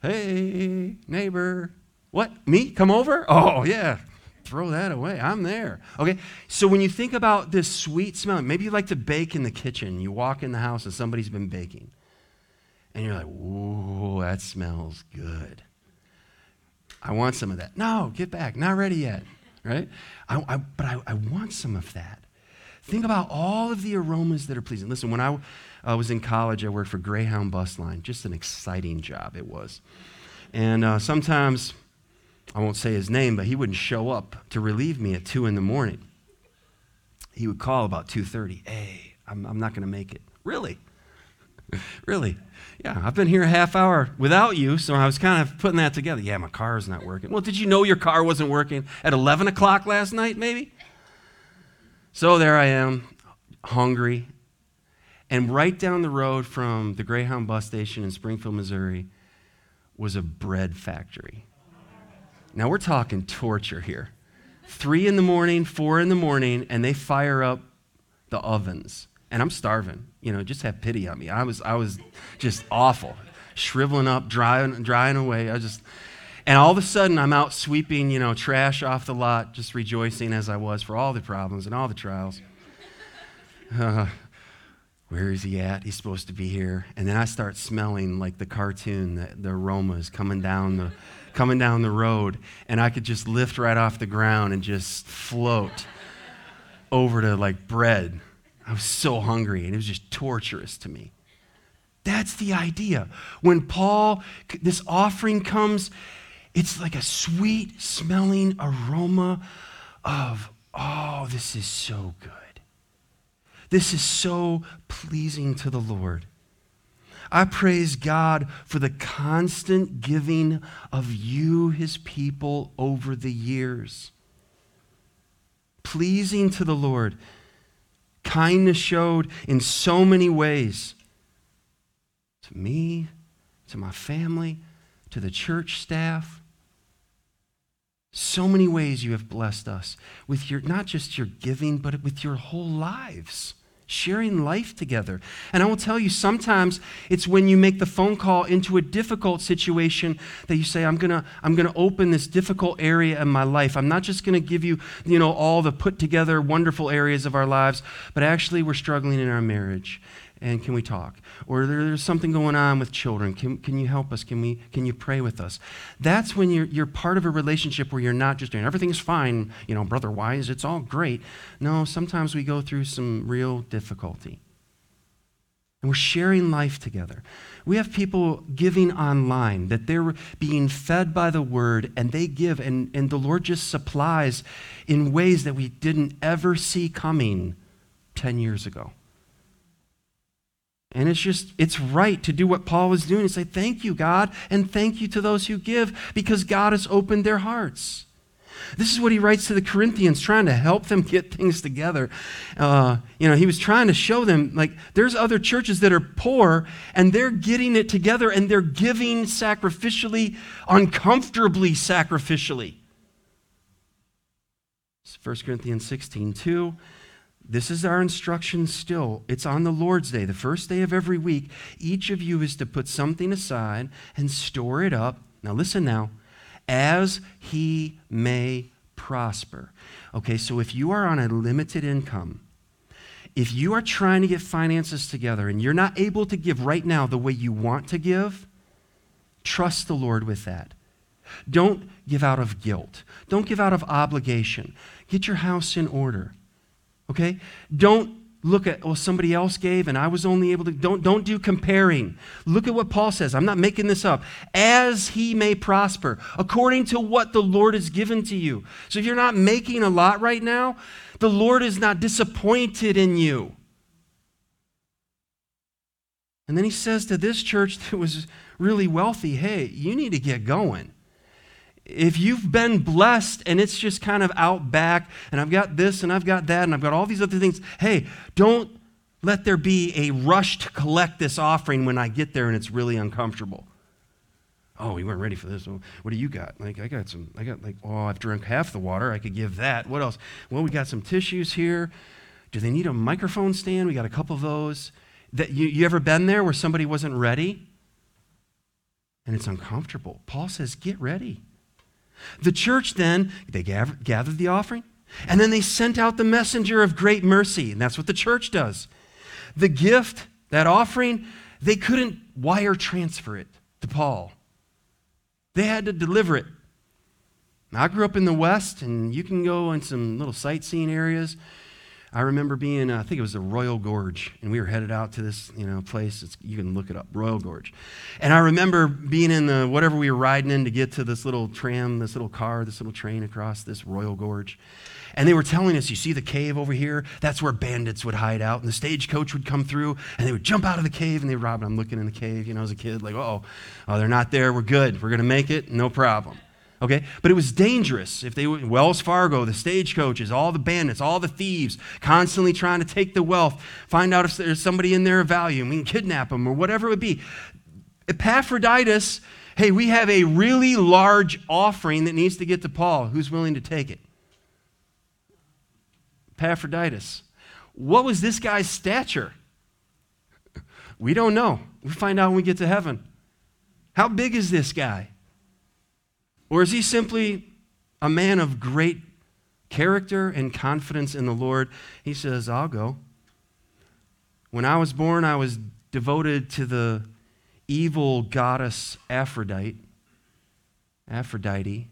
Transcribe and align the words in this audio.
hey, 0.01 0.95
neighbor. 1.05 1.73
What? 2.11 2.31
Me? 2.47 2.71
Come 2.71 2.89
over? 2.89 3.25
Oh, 3.29 3.65
yeah. 3.65 3.97
Throw 4.45 4.69
that 4.69 4.91
away. 4.91 5.19
I'm 5.19 5.43
there. 5.43 5.81
Okay. 5.99 6.17
So 6.47 6.67
when 6.67 6.79
you 6.79 6.87
think 6.87 7.11
about 7.13 7.51
this 7.51 7.67
sweet 7.67 8.15
smell, 8.15 8.41
maybe 8.41 8.63
you 8.63 8.71
like 8.71 8.87
to 8.87 8.95
bake 8.95 9.35
in 9.35 9.43
the 9.43 9.51
kitchen. 9.51 9.99
You 9.99 10.11
walk 10.11 10.43
in 10.43 10.51
the 10.51 10.59
house 10.59 10.85
and 10.85 10.93
somebody's 10.93 11.29
been 11.29 11.49
baking. 11.49 11.91
And 12.93 13.03
you're 13.03 13.15
like, 13.15 13.25
whoa, 13.25 14.21
that 14.21 14.39
smells 14.39 15.03
good. 15.13 15.63
I 17.05 17.11
want 17.11 17.35
some 17.35 17.51
of 17.51 17.57
that. 17.57 17.77
No, 17.77 18.11
get 18.15 18.31
back. 18.31 18.55
Not 18.55 18.77
ready 18.77 18.95
yet. 18.95 19.21
Right? 19.63 19.87
I, 20.27 20.43
I, 20.47 20.57
but 20.57 20.85
I, 20.85 21.01
I, 21.07 21.13
want 21.13 21.53
some 21.53 21.75
of 21.75 21.93
that. 21.93 22.19
Think 22.83 23.05
about 23.05 23.27
all 23.29 23.71
of 23.71 23.81
the 23.83 23.95
aromas 23.95 24.47
that 24.47 24.57
are 24.57 24.61
pleasing. 24.61 24.89
Listen, 24.89 25.09
when 25.09 25.19
I 25.19 25.39
uh, 25.87 25.97
was 25.97 26.11
in 26.11 26.19
college, 26.19 26.65
I 26.65 26.69
worked 26.69 26.89
for 26.89 26.97
Greyhound 26.97 27.51
Bus 27.51 27.79
Line. 27.79 28.01
Just 28.01 28.25
an 28.25 28.33
exciting 28.33 29.01
job 29.01 29.35
it 29.35 29.47
was. 29.47 29.81
And 30.53 30.83
uh, 30.85 30.99
sometimes, 30.99 31.73
I 32.53 32.59
won't 32.59 32.77
say 32.77 32.93
his 32.93 33.09
name, 33.09 33.35
but 33.35 33.45
he 33.45 33.55
wouldn't 33.55 33.77
show 33.77 34.09
up 34.09 34.35
to 34.49 34.59
relieve 34.59 34.99
me 34.99 35.13
at 35.13 35.25
2 35.25 35.45
in 35.45 35.55
the 35.55 35.61
morning. 35.61 36.07
He 37.33 37.47
would 37.47 37.59
call 37.59 37.85
about 37.85 38.07
2.30. 38.07 38.67
Hey, 38.67 39.15
I'm, 39.27 39.45
I'm 39.45 39.59
not 39.59 39.73
going 39.73 39.81
to 39.81 39.87
make 39.87 40.13
it. 40.13 40.21
Really? 40.43 40.77
really? 42.05 42.37
Yeah, 42.83 43.01
I've 43.03 43.15
been 43.15 43.27
here 43.27 43.43
a 43.43 43.47
half 43.47 43.75
hour 43.75 44.09
without 44.17 44.57
you, 44.57 44.77
so 44.77 44.93
I 44.93 45.05
was 45.05 45.17
kind 45.17 45.41
of 45.41 45.57
putting 45.57 45.77
that 45.77 45.93
together. 45.93 46.21
Yeah, 46.21 46.37
my 46.37 46.49
car's 46.49 46.87
not 46.87 47.05
working. 47.05 47.31
Well, 47.31 47.41
did 47.41 47.57
you 47.57 47.65
know 47.65 47.83
your 47.83 47.95
car 47.95 48.23
wasn't 48.23 48.49
working 48.49 48.85
at 49.03 49.13
11 49.13 49.47
o'clock 49.47 49.85
last 49.85 50.13
night, 50.13 50.37
maybe? 50.37 50.71
So 52.11 52.37
there 52.37 52.57
I 52.57 52.65
am, 52.65 53.07
hungry. 53.63 54.27
And 55.29 55.53
right 55.53 55.77
down 55.77 56.01
the 56.01 56.09
road 56.09 56.45
from 56.45 56.93
the 56.93 57.03
Greyhound 57.03 57.47
bus 57.47 57.65
station 57.65 58.03
in 58.03 58.11
Springfield, 58.11 58.55
Missouri, 58.55 59.07
was 59.97 60.15
a 60.15 60.21
bread 60.21 60.77
factory. 60.77 61.45
Now 62.53 62.69
we're 62.69 62.77
talking 62.77 63.25
torture 63.25 63.81
here. 63.81 64.09
Three 64.67 65.07
in 65.07 65.15
the 65.15 65.21
morning, 65.21 65.65
four 65.65 65.99
in 65.99 66.09
the 66.09 66.15
morning, 66.15 66.65
and 66.69 66.83
they 66.83 66.93
fire 66.93 67.43
up 67.43 67.61
the 68.29 68.39
ovens 68.39 69.07
and 69.35 69.41
I'm 69.41 69.49
starving. 69.49 70.07
You 70.25 70.33
know, 70.33 70.43
just 70.43 70.63
have 70.63 70.81
pity 70.81 71.07
on 71.07 71.19
me. 71.19 71.29
I 71.29 71.43
was, 71.43 71.61
I 71.61 71.75
was 71.75 71.99
just 72.39 72.65
awful, 72.71 73.15
shriveling 73.53 74.07
up, 74.07 74.27
drying, 74.27 74.81
drying 74.81 75.17
away. 75.17 75.51
I 75.51 75.59
just, 75.59 75.83
and 76.47 76.57
all 76.57 76.71
of 76.71 76.79
a 76.79 76.81
sudden, 76.81 77.19
I'm 77.19 77.31
out 77.31 77.53
sweeping, 77.53 78.09
you 78.09 78.17
know, 78.17 78.33
trash 78.33 78.81
off 78.81 79.05
the 79.05 79.13
lot, 79.13 79.53
just 79.53 79.75
rejoicing 79.75 80.33
as 80.33 80.49
I 80.49 80.57
was 80.57 80.81
for 80.81 80.97
all 80.97 81.13
the 81.13 81.21
problems 81.21 81.67
and 81.67 81.75
all 81.75 81.87
the 81.87 81.93
trials. 81.93 82.41
uh, 83.79 84.07
where 85.09 85.31
is 85.31 85.43
he 85.43 85.59
at? 85.59 85.83
He's 85.83 85.95
supposed 85.95 86.25
to 86.25 86.33
be 86.33 86.47
here. 86.47 86.87
And 86.97 87.07
then 87.07 87.17
I 87.17 87.25
start 87.25 87.55
smelling 87.55 88.17
like 88.17 88.39
the 88.39 88.47
cartoon, 88.47 89.13
the, 89.13 89.29
the 89.37 89.49
aromas 89.49 90.09
coming 90.09 90.41
down 90.41 90.77
the, 90.77 90.91
coming 91.33 91.59
down 91.59 91.83
the 91.83 91.91
road. 91.91 92.39
And 92.67 92.81
I 92.81 92.89
could 92.89 93.03
just 93.03 93.27
lift 93.27 93.59
right 93.59 93.77
off 93.77 93.99
the 93.99 94.07
ground 94.07 94.53
and 94.53 94.63
just 94.63 95.05
float 95.05 95.85
over 96.91 97.21
to 97.21 97.35
like 97.35 97.67
bread. 97.67 98.19
I 98.67 98.73
was 98.73 98.83
so 98.83 99.19
hungry 99.19 99.65
and 99.65 99.73
it 99.73 99.77
was 99.77 99.85
just 99.85 100.09
torturous 100.11 100.77
to 100.79 100.89
me. 100.89 101.11
That's 102.03 102.35
the 102.35 102.53
idea. 102.53 103.07
When 103.41 103.65
Paul, 103.65 104.23
this 104.61 104.81
offering 104.87 105.43
comes, 105.43 105.91
it's 106.53 106.79
like 106.79 106.95
a 106.95 107.01
sweet 107.01 107.81
smelling 107.81 108.55
aroma 108.59 109.41
of, 110.03 110.51
oh, 110.73 111.27
this 111.31 111.55
is 111.55 111.65
so 111.65 112.13
good. 112.19 112.31
This 113.69 113.93
is 113.93 114.01
so 114.01 114.61
pleasing 114.87 115.55
to 115.55 115.69
the 115.69 115.79
Lord. 115.79 116.27
I 117.31 117.45
praise 117.45 117.95
God 117.95 118.47
for 118.65 118.77
the 118.77 118.91
constant 118.91 119.99
giving 119.99 120.61
of 120.93 121.11
you, 121.11 121.69
his 121.69 121.97
people, 121.97 122.71
over 122.77 123.15
the 123.15 123.33
years. 123.33 124.11
Pleasing 125.81 126.49
to 126.51 126.63
the 126.63 126.75
Lord. 126.75 127.17
Kindness 128.25 128.75
showed 128.75 129.31
in 129.47 129.61
so 129.61 130.03
many 130.03 130.27
ways 130.27 130.95
to 132.43 132.57
me, 132.57 133.07
to 133.69 133.77
my 133.77 133.91
family, 133.91 134.59
to 135.09 135.19
the 135.19 135.31
church 135.31 135.79
staff. 135.79 136.41
So 138.11 138.47
many 138.47 138.67
ways 138.67 139.03
you 139.03 139.13
have 139.13 139.29
blessed 139.29 139.67
us 139.67 139.97
with 140.27 140.51
your, 140.51 140.61
not 140.61 140.85
just 140.85 141.17
your 141.17 141.27
giving, 141.27 141.77
but 141.77 142.03
with 142.03 142.23
your 142.23 142.35
whole 142.35 142.67
lives, 142.67 143.55
sharing 143.87 144.43
life 144.43 144.75
together. 144.75 145.21
And 145.53 145.61
I 145.61 145.65
will 145.65 145.77
tell 145.77 145.99
you, 145.99 146.09
sometimes 146.09 146.79
it's 147.09 147.27
when 147.27 147.47
you 147.47 147.57
make 147.57 147.79
the 147.79 147.85
phone 147.85 148.15
call 148.15 148.43
into 148.43 148.77
a 148.77 148.81
difficult 148.81 149.41
situation 149.41 150.19
that 150.47 150.55
you 150.55 150.63
say, 150.63 150.83
I'm 150.83 150.97
to 151.11 151.25
I'm 151.43 151.55
to 151.67 151.77
open 151.77 152.11
this 152.11 152.27
difficult 152.27 152.81
area 152.81 153.21
in 153.21 153.27
my 153.27 153.43
life. 153.43 153.77
I'm 153.77 153.87
not 153.87 154.03
just 154.03 154.23
to 154.33 154.39
give 154.39 154.63
you, 154.63 154.79
you 155.05 155.19
know, 155.19 155.31
all 155.31 155.61
the 155.61 155.71
put 155.71 155.99
together 155.99 156.41
wonderful 156.41 156.89
areas 156.89 157.25
of 157.25 157.35
our 157.35 157.45
lives, 157.45 157.83
but 158.13 158.23
actually 158.23 158.63
we're 158.63 158.73
struggling 158.73 159.19
in 159.19 159.29
our 159.29 159.41
marriage 159.41 160.01
and 160.41 160.63
can 160.63 160.73
we 160.73 160.81
talk? 160.81 161.17
Or 161.47 161.65
there's 161.65 162.03
something 162.03 162.31
going 162.31 162.55
on 162.55 162.79
with 162.79 162.91
children. 162.91 163.33
Can, 163.33 163.57
can 163.57 163.77
you 163.77 163.87
help 163.87 164.11
us? 164.11 164.23
Can, 164.23 164.41
we, 164.41 164.61
can 164.71 164.85
you 164.85 164.93
pray 164.93 165.21
with 165.21 165.39
us? 165.39 165.59
That's 165.99 166.35
when 166.35 166.51
you're, 166.51 166.65
you're 166.65 166.85
part 166.85 167.17
of 167.17 167.25
a 167.25 167.29
relationship 167.29 167.91
where 167.91 168.01
you're 168.01 168.13
not 168.13 168.37
just 168.37 168.51
doing 168.51 168.65
everything's 168.65 168.99
fine, 168.99 169.53
you 169.67 169.75
know, 169.75 169.83
brother 169.83 170.11
wise, 170.11 170.49
it's 170.49 170.65
all 170.65 170.79
great. 170.79 171.21
No, 171.59 171.85
sometimes 171.85 172.35
we 172.35 172.43
go 172.43 172.61
through 172.61 172.85
some 172.85 173.27
real 173.27 173.59
difficulty. 173.59 174.39
And 175.81 175.89
we're 175.89 175.95
sharing 175.95 176.49
life 176.49 176.79
together. 176.79 177.21
We 177.63 177.77
have 177.77 177.93
people 177.93 178.37
giving 178.55 178.91
online 178.91 179.67
that 179.67 179.87
they're 179.87 180.15
being 180.39 180.67
fed 180.67 181.13
by 181.13 181.29
the 181.29 181.43
word 181.43 181.93
and 181.95 182.11
they 182.11 182.27
give, 182.27 182.59
and, 182.59 182.89
and 182.95 183.09
the 183.09 183.17
Lord 183.17 183.43
just 183.43 183.69
supplies 183.69 184.43
in 184.87 185.11
ways 185.11 185.43
that 185.43 185.53
we 185.53 185.69
didn't 185.69 186.15
ever 186.21 186.55
see 186.55 186.89
coming 186.89 187.55
10 188.15 188.39
years 188.39 188.65
ago. 188.65 188.93
And 190.95 191.09
it's 191.09 191.19
just, 191.19 191.49
it's 191.57 191.77
right 191.77 192.23
to 192.23 192.31
do 192.31 192.47
what 192.47 192.65
Paul 192.65 192.89
was 192.89 193.05
doing 193.05 193.21
and 193.21 193.31
say, 193.31 193.43
Thank 193.43 193.83
you, 193.83 193.93
God, 193.93 194.31
and 194.49 194.71
thank 194.71 195.01
you 195.01 195.09
to 195.09 195.21
those 195.21 195.47
who 195.47 195.57
give 195.57 196.11
because 196.15 196.45
God 196.45 196.71
has 196.71 196.87
opened 196.89 197.25
their 197.25 197.39
hearts. 197.39 198.05
This 198.77 198.93
is 198.93 199.01
what 199.01 199.11
he 199.11 199.19
writes 199.19 199.47
to 199.47 199.53
the 199.53 199.61
Corinthians, 199.61 200.21
trying 200.21 200.45
to 200.45 200.53
help 200.53 200.85
them 200.85 201.01
get 201.03 201.33
things 201.33 201.61
together. 201.61 202.09
Uh, 202.55 202.97
you 203.19 203.27
know, 203.27 203.35
he 203.35 203.45
was 203.45 203.59
trying 203.59 203.87
to 203.87 203.93
show 203.93 204.23
them, 204.23 204.51
like, 204.55 204.71
there's 204.93 205.15
other 205.15 205.37
churches 205.37 205.81
that 205.81 205.91
are 205.91 205.99
poor 205.99 206.65
and 206.93 207.11
they're 207.11 207.29
getting 207.29 207.75
it 207.75 207.89
together 207.89 208.29
and 208.29 208.49
they're 208.49 208.61
giving 208.61 209.25
sacrificially, 209.25 210.37
uncomfortably 210.69 211.71
sacrificially. 211.71 212.75
1 215.21 215.35
Corinthians 215.43 215.85
16, 215.85 216.33
2. 216.33 216.75
This 217.47 217.69
is 217.69 217.85
our 217.85 218.01
instruction 218.01 218.65
still. 218.65 219.23
It's 219.27 219.45
on 219.45 219.63
the 219.63 219.71
Lord's 219.71 220.11
Day, 220.11 220.25
the 220.25 220.33
first 220.33 220.67
day 220.67 220.81
of 220.81 220.91
every 220.91 221.17
week. 221.17 221.51
Each 221.79 222.09
of 222.09 222.21
you 222.21 222.41
is 222.41 222.55
to 222.55 222.65
put 222.65 222.87
something 222.87 223.31
aside 223.31 223.89
and 224.17 224.31
store 224.31 224.83
it 224.83 224.93
up. 224.93 225.19
Now, 225.43 225.53
listen 225.53 225.85
now, 225.85 226.09
as 226.67 227.21
he 227.37 227.99
may 228.09 228.71
prosper. 228.95 229.71
Okay, 230.13 230.37
so 230.37 230.59
if 230.59 230.73
you 230.73 230.89
are 230.91 231.05
on 231.05 231.19
a 231.19 231.27
limited 231.27 231.83
income, 231.83 232.41
if 233.35 233.53
you 233.53 233.73
are 233.73 233.81
trying 233.81 234.21
to 234.21 234.27
get 234.27 234.41
finances 234.41 235.07
together 235.07 235.47
and 235.47 235.61
you're 235.61 235.73
not 235.73 235.99
able 235.99 236.25
to 236.25 236.37
give 236.37 236.65
right 236.65 236.85
now 236.85 237.05
the 237.05 237.17
way 237.17 237.33
you 237.33 237.51
want 237.51 237.87
to 237.89 237.97
give, 237.97 238.47
trust 239.43 239.87
the 239.87 239.93
Lord 239.93 240.23
with 240.23 240.45
that. 240.45 240.73
Don't 241.49 241.89
give 242.07 242.23
out 242.23 242.39
of 242.39 242.61
guilt. 242.61 243.03
Don't 243.29 243.45
give 243.45 243.59
out 243.59 243.73
of 243.73 243.83
obligation. 243.83 244.73
Get 245.07 245.27
your 245.27 245.37
house 245.37 245.75
in 245.75 245.87
order. 245.87 246.33
Okay? 247.09 247.39
Don't 247.75 248.25
look 248.45 248.67
at, 248.67 248.85
well, 248.85 248.95
somebody 248.95 249.33
else 249.33 249.57
gave 249.57 249.87
and 249.87 249.97
I 249.97 250.07
was 250.07 250.25
only 250.25 250.51
able 250.51 250.65
to. 250.65 250.71
Don't, 250.71 251.01
don't 251.01 251.25
do 251.25 251.39
comparing. 251.39 252.17
Look 252.45 252.67
at 252.67 252.73
what 252.73 252.89
Paul 252.89 253.11
says. 253.11 253.33
I'm 253.33 253.45
not 253.45 253.57
making 253.57 253.87
this 253.87 254.05
up. 254.05 254.23
As 254.53 255.09
he 255.09 255.33
may 255.33 255.55
prosper, 255.55 256.19
according 256.37 256.85
to 256.85 256.99
what 256.99 257.33
the 257.33 257.41
Lord 257.41 257.73
has 257.73 257.89
given 257.89 258.23
to 258.23 258.35
you. 258.35 258.63
So 258.89 258.99
if 258.99 259.05
you're 259.05 259.15
not 259.15 259.35
making 259.35 259.83
a 259.83 259.89
lot 259.89 260.21
right 260.21 260.43
now, 260.43 260.77
the 261.19 261.29
Lord 261.29 261.63
is 261.63 261.79
not 261.79 261.99
disappointed 261.99 262.97
in 262.97 263.17
you. 263.17 263.55
And 266.47 266.55
then 266.55 266.63
he 266.63 266.71
says 266.71 267.07
to 267.07 267.17
this 267.17 267.41
church 267.41 267.77
that 267.89 267.97
was 267.97 268.27
really 268.59 268.87
wealthy, 268.87 269.35
hey, 269.35 269.65
you 269.65 269.95
need 269.95 270.11
to 270.11 270.19
get 270.19 270.45
going 270.45 270.91
if 271.85 272.17
you've 272.19 272.51
been 272.51 272.79
blessed 272.79 273.43
and 273.45 273.61
it's 273.61 273.77
just 273.77 274.01
kind 274.01 274.23
of 274.23 274.31
out 274.35 274.71
back 274.71 275.09
and 275.31 275.39
I've 275.39 275.51
got 275.51 275.77
this 275.77 276.03
and 276.03 276.11
I've 276.11 276.25
got 276.25 276.47
that 276.47 276.63
and 276.63 276.73
I've 276.73 276.81
got 276.81 276.93
all 276.93 277.05
these 277.05 277.21
other 277.21 277.37
things, 277.39 277.61
hey, 277.79 278.07
don't 278.35 278.69
let 279.21 279.45
there 279.45 279.57
be 279.57 279.93
a 279.95 280.11
rush 280.11 280.57
to 280.59 280.69
collect 280.71 281.19
this 281.19 281.37
offering 281.37 281.85
when 281.85 281.97
I 281.97 282.07
get 282.07 282.33
there 282.33 282.47
and 282.47 282.55
it's 282.55 282.71
really 282.71 282.95
uncomfortable. 282.97 283.67
Oh, 284.79 284.93
we 284.93 285.03
weren't 285.03 285.21
ready 285.21 285.35
for 285.35 285.47
this. 285.47 285.67
What 285.67 286.11
do 286.11 286.17
you 286.17 286.27
got? 286.27 286.59
Like, 286.59 286.79
I 286.79 286.87
got 286.87 287.07
some, 287.07 287.31
I 287.37 287.43
got 287.43 287.63
like, 287.63 287.77
oh, 287.83 288.05
I've 288.05 288.19
drunk 288.19 288.43
half 288.43 288.73
the 288.73 288.79
water. 288.79 289.11
I 289.11 289.19
could 289.19 289.33
give 289.33 289.55
that. 289.55 289.87
What 289.87 290.01
else? 290.01 290.17
Well, 290.49 290.63
we 290.63 290.69
got 290.69 290.87
some 290.87 291.01
tissues 291.01 291.53
here. 291.53 291.91
Do 292.51 292.59
they 292.59 292.71
need 292.71 292.85
a 292.85 292.93
microphone 292.93 293.53
stand? 293.53 293.87
We 293.87 293.93
got 293.93 294.05
a 294.05 294.09
couple 294.09 294.35
of 294.35 294.41
those. 294.41 294.91
That 295.31 295.51
you, 295.51 295.67
you 295.67 295.85
ever 295.85 295.99
been 295.99 296.25
there 296.25 296.43
where 296.43 296.53
somebody 296.53 296.85
wasn't 296.85 297.15
ready? 297.15 297.67
And 299.25 299.35
it's 299.35 299.47
uncomfortable. 299.47 300.21
Paul 300.25 300.49
says, 300.49 300.75
get 300.75 300.99
ready. 300.99 301.41
The 302.41 302.51
church 302.51 302.95
then, 302.95 303.31
they 303.49 303.63
gathered 303.63 304.37
the 304.37 304.47
offering, 304.47 304.83
and 305.27 305.39
then 305.39 305.49
they 305.49 305.61
sent 305.61 305.97
out 305.97 306.17
the 306.17 306.23
messenger 306.23 306.81
of 306.83 306.95
great 306.95 307.23
mercy, 307.23 307.71
and 307.71 307.81
that's 307.81 307.97
what 307.97 308.07
the 308.07 308.13
church 308.13 308.51
does. 308.51 308.87
The 309.55 309.69
gift, 309.69 310.27
that 310.49 310.67
offering, 310.67 311.25
they 311.61 311.75
couldn't 311.75 312.19
wire 312.35 312.75
transfer 312.75 313.37
it 313.37 313.47
to 313.81 313.87
Paul. 313.87 314.33
They 315.53 315.63
had 315.63 315.85
to 315.85 315.93
deliver 315.93 316.35
it. 316.35 316.45
I 317.73 317.87
grew 317.87 318.05
up 318.05 318.15
in 318.15 318.25
the 318.25 318.33
West, 318.33 318.81
and 318.81 319.13
you 319.13 319.23
can 319.23 319.43
go 319.43 319.71
in 319.71 319.81
some 319.81 320.17
little 320.17 320.33
sightseeing 320.33 320.91
areas 320.91 321.37
I 322.15 322.21
remember 322.21 322.55
being, 322.55 322.89
uh, 322.89 322.97
I 322.97 323.03
think 323.03 323.19
it 323.19 323.21
was 323.21 323.33
the 323.33 323.41
Royal 323.41 323.77
Gorge, 323.77 324.31
and 324.41 324.49
we 324.49 324.61
were 324.61 324.67
headed 324.67 324.89
out 324.89 325.11
to 325.13 325.21
this, 325.21 325.51
you 325.57 325.67
know, 325.67 325.81
place. 325.81 326.23
It's, 326.23 326.37
you 326.41 326.55
can 326.55 326.73
look 326.73 326.89
it 326.89 326.95
up, 326.95 327.07
Royal 327.11 327.39
Gorge. 327.39 327.73
And 328.21 328.31
I 328.31 328.37
remember 328.37 328.87
being 328.87 329.31
in 329.31 329.47
the 329.47 329.67
whatever 329.67 329.97
we 329.97 330.09
were 330.09 330.17
riding 330.17 330.49
in 330.49 330.63
to 330.63 330.71
get 330.71 330.93
to 330.93 331.03
this 331.03 331.25
little 331.25 331.49
tram, 331.49 331.99
this 331.99 332.15
little 332.15 332.29
car, 332.29 332.63
this 332.63 332.79
little 332.79 332.93
train 332.93 333.21
across 333.21 333.63
this 333.63 333.85
Royal 333.85 334.15
Gorge. 334.15 334.57
And 335.15 335.27
they 335.27 335.33
were 335.33 335.43
telling 335.43 335.75
us, 335.75 335.89
you 335.89 335.97
see 335.97 336.13
the 336.13 336.21
cave 336.21 336.57
over 336.57 336.71
here? 336.71 337.03
That's 337.19 337.41
where 337.41 337.51
bandits 337.51 338.05
would 338.05 338.15
hide 338.15 338.41
out. 338.41 338.61
And 338.61 338.69
the 338.69 338.73
stagecoach 338.73 339.33
would 339.33 339.45
come 339.45 339.65
through, 339.65 339.97
and 340.17 340.25
they 340.25 340.31
would 340.31 340.43
jump 340.43 340.63
out 340.63 340.77
of 340.77 340.85
the 340.85 340.89
cave, 340.89 341.21
and 341.21 341.29
they 341.29 341.35
would 341.35 341.43
rob. 341.43 341.63
And 341.63 341.71
I'm 341.71 341.75
looking 341.75 341.99
in 341.99 342.05
the 342.05 342.13
cave, 342.13 342.47
you 342.47 342.53
know, 342.53 342.61
as 342.61 342.71
a 342.71 342.75
kid, 342.75 343.01
like, 343.01 343.15
oh, 343.15 343.41
oh, 343.89 343.99
they're 343.99 344.07
not 344.07 344.31
there. 344.31 344.53
We're 344.53 344.61
good. 344.61 345.01
We're 345.03 345.09
going 345.09 345.19
to 345.19 345.25
make 345.25 345.49
it. 345.49 345.69
No 345.69 345.89
problem. 345.89 346.37
Okay? 346.81 347.05
But 347.21 347.31
it 347.31 347.35
was 347.35 347.51
dangerous. 347.51 348.23
If 348.23 348.35
they 348.35 348.47
Wells 348.47 349.01
Fargo, 349.01 349.45
the 349.45 349.53
stagecoaches, 349.53 350.31
all 350.31 350.51
the 350.51 350.59
bandits, 350.59 351.01
all 351.01 351.19
the 351.19 351.27
thieves, 351.27 351.77
constantly 352.01 352.53
trying 352.53 352.79
to 352.79 352.85
take 352.85 353.13
the 353.13 353.23
wealth, 353.23 353.63
find 353.87 354.13
out 354.13 354.25
if 354.25 354.37
there's 354.37 354.61
somebody 354.61 354.93
in 354.93 355.03
there 355.03 355.21
of 355.21 355.27
value, 355.27 355.61
and 355.61 355.69
we 355.69 355.77
can 355.77 355.85
kidnap 355.85 356.29
them 356.29 356.47
or 356.47 356.53
whatever 356.53 356.87
it 356.87 356.89
would 356.91 356.99
be. 356.99 357.21
Epaphroditus, 358.07 359.21
hey, 359.57 359.71
we 359.71 359.87
have 359.87 360.09
a 360.09 360.25
really 360.25 360.75
large 360.75 361.39
offering 361.49 362.05
that 362.05 362.13
needs 362.13 362.37
to 362.37 362.45
get 362.45 362.61
to 362.61 362.69
Paul. 362.69 363.07
Who's 363.07 363.31
willing 363.31 363.53
to 363.53 363.61
take 363.61 363.89
it? 363.89 363.99
Epaphroditus. 366.37 367.23
What 367.73 368.05
was 368.05 368.21
this 368.21 368.39
guy's 368.39 368.69
stature? 368.69 369.33
We 370.99 371.13
don't 371.13 371.33
know. 371.33 371.61
We 371.83 371.91
find 371.91 372.19
out 372.19 372.29
when 372.29 372.37
we 372.37 372.43
get 372.43 372.57
to 372.57 372.67
heaven. 372.67 373.05
How 373.93 374.07
big 374.07 374.35
is 374.35 374.51
this 374.51 374.73
guy? 374.73 375.09
Or 376.49 376.61
is 376.61 376.71
he 376.71 376.81
simply 376.81 377.45
a 378.01 378.09
man 378.09 378.39
of 378.39 378.59
great 378.59 378.97
character 379.69 380.29
and 380.29 380.53
confidence 380.53 381.15
in 381.15 381.25
the 381.25 381.33
Lord? 381.33 381.69
He 382.03 382.13
says, 382.13 382.47
I'll 382.47 382.67
go. 382.67 382.97
When 384.51 384.65
I 384.65 384.77
was 384.77 384.93
born, 384.93 385.25
I 385.25 385.35
was 385.35 385.59
devoted 385.91 386.49
to 386.51 386.65
the 386.65 387.03
evil 387.67 388.21
goddess 388.21 388.97
Aphrodite. 389.09 389.77
Aphrodite. 391.09 391.87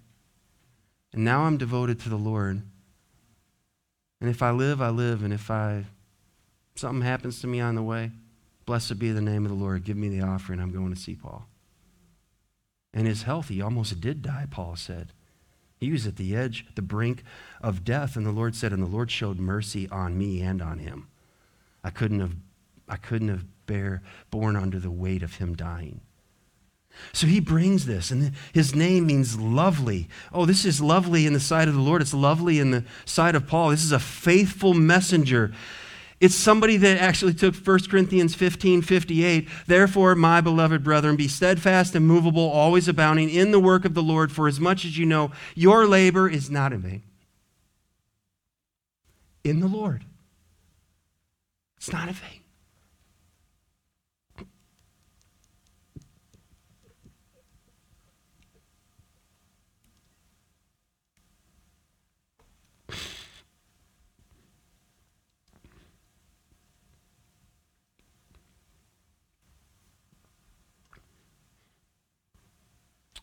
And 1.14 1.24
now 1.24 1.41
I'm 1.41 1.58
devoted 1.58 1.99
to 2.01 2.10
the 2.10 2.16
Lord. 2.16 2.62
And 4.22 4.30
if 4.30 4.41
I 4.41 4.51
live, 4.51 4.82
I 4.82 4.89
live. 4.89 5.24
And 5.24 5.34
if 5.34 5.51
I 5.51 5.86
something 6.76 7.01
happens 7.01 7.41
to 7.41 7.47
me 7.47 7.60
on 7.60 7.76
the 7.76 7.84
way, 7.84 8.12
blessed 8.66 8.97
be 8.97 9.12
the 9.12 9.22
name 9.22 9.45
of 9.45 9.51
the 9.51 9.58
Lord. 9.58 9.84
Give 9.84 9.97
me 9.97 10.10
the 10.10 10.22
offering. 10.22 10.60
I'm 10.60 10.72
going 10.72 10.93
to 10.93 10.99
see 10.99 11.16
Paul. 11.16 11.45
And 12.94 13.08
his 13.08 13.24
health, 13.24 13.50
he 13.50 13.62
almost 13.62 14.00
did 14.00 14.22
die, 14.22 14.48
Paul 14.50 14.76
said. 14.76 15.14
He 15.80 15.91
was 15.91 16.06
at 16.06 16.16
the 16.16 16.36
edge, 16.36 16.66
the 16.76 16.82
brink 16.82 17.24
of 17.62 17.84
death. 17.84 18.16
And 18.16 18.26
the 18.26 18.32
Lord 18.32 18.56
said, 18.56 18.72
and 18.72 18.82
the 18.82 18.88
Lord 18.88 19.12
showed 19.12 19.39
mercy 19.39 19.89
on 19.89 20.18
me 20.18 20.41
and 20.41 20.62
on 20.62 20.80
him. 20.80 21.08
I 21.84 21.89
couldn't 21.89 22.20
have, 22.20 22.36
I 22.88 22.96
couldn't 22.98 23.30
have 23.30 23.46
bear, 23.66 24.02
borne 24.30 24.56
under 24.56 24.80
the 24.80 24.91
weight 24.91 25.24
of 25.24 25.36
him 25.36 25.56
dying. 25.56 26.02
So 27.12 27.26
he 27.26 27.39
brings 27.39 27.86
this, 27.86 28.12
and 28.12 28.34
his 28.54 28.76
name 28.76 29.08
means 29.08 29.39
lovely. 29.39 30.08
Oh, 30.32 30.46
this 30.46 30.64
is 30.64 30.80
lovely 30.80 31.26
in 31.26 31.34
the 31.34 31.39
sight 31.39 31.68
of 31.68 31.74
the 31.74 31.82
Lord. 31.82 32.02
It's 32.02 32.14
lovely 32.14 32.60
in 32.60 32.72
the 32.72 32.86
sight 33.06 33.36
of 33.36 33.48
Paul. 33.48 33.72
This 33.72 33.84
is 33.84 33.91
a 33.91 34.00
faithful 34.00 34.74
messenger. 34.74 35.52
It's 36.24 36.36
somebody 36.36 36.78
that 36.78 37.00
actually 37.00 37.34
took 37.34 37.54
1 37.54 37.80
Corinthians 37.90 38.34
15 38.34 38.82
58. 38.82 39.50
Therefore, 39.68 40.16
my 40.16 40.40
beloved 40.40 40.82
brethren, 40.82 41.18
be 41.18 41.28
steadfast 41.28 41.96
and 41.96 42.08
movable, 42.08 42.50
always 42.50 42.88
abounding 42.88 43.30
in 43.30 43.52
the 43.52 43.60
work 43.60 43.84
of 43.84 43.94
the 43.94 44.02
Lord, 44.02 44.32
for 44.32 44.48
as 44.48 44.58
much 44.58 44.86
as 44.86 44.98
you 44.98 45.06
know, 45.06 45.34
your 45.54 45.86
labor 45.86 46.30
is 46.30 46.50
not 46.50 46.72
in 46.72 46.80
vain. 46.80 47.04
In 49.44 49.60
the 49.60 49.68
Lord. 49.68 50.06
It's 51.76 51.92
not 51.92 52.08
in 52.08 52.14
vain. 52.14 52.43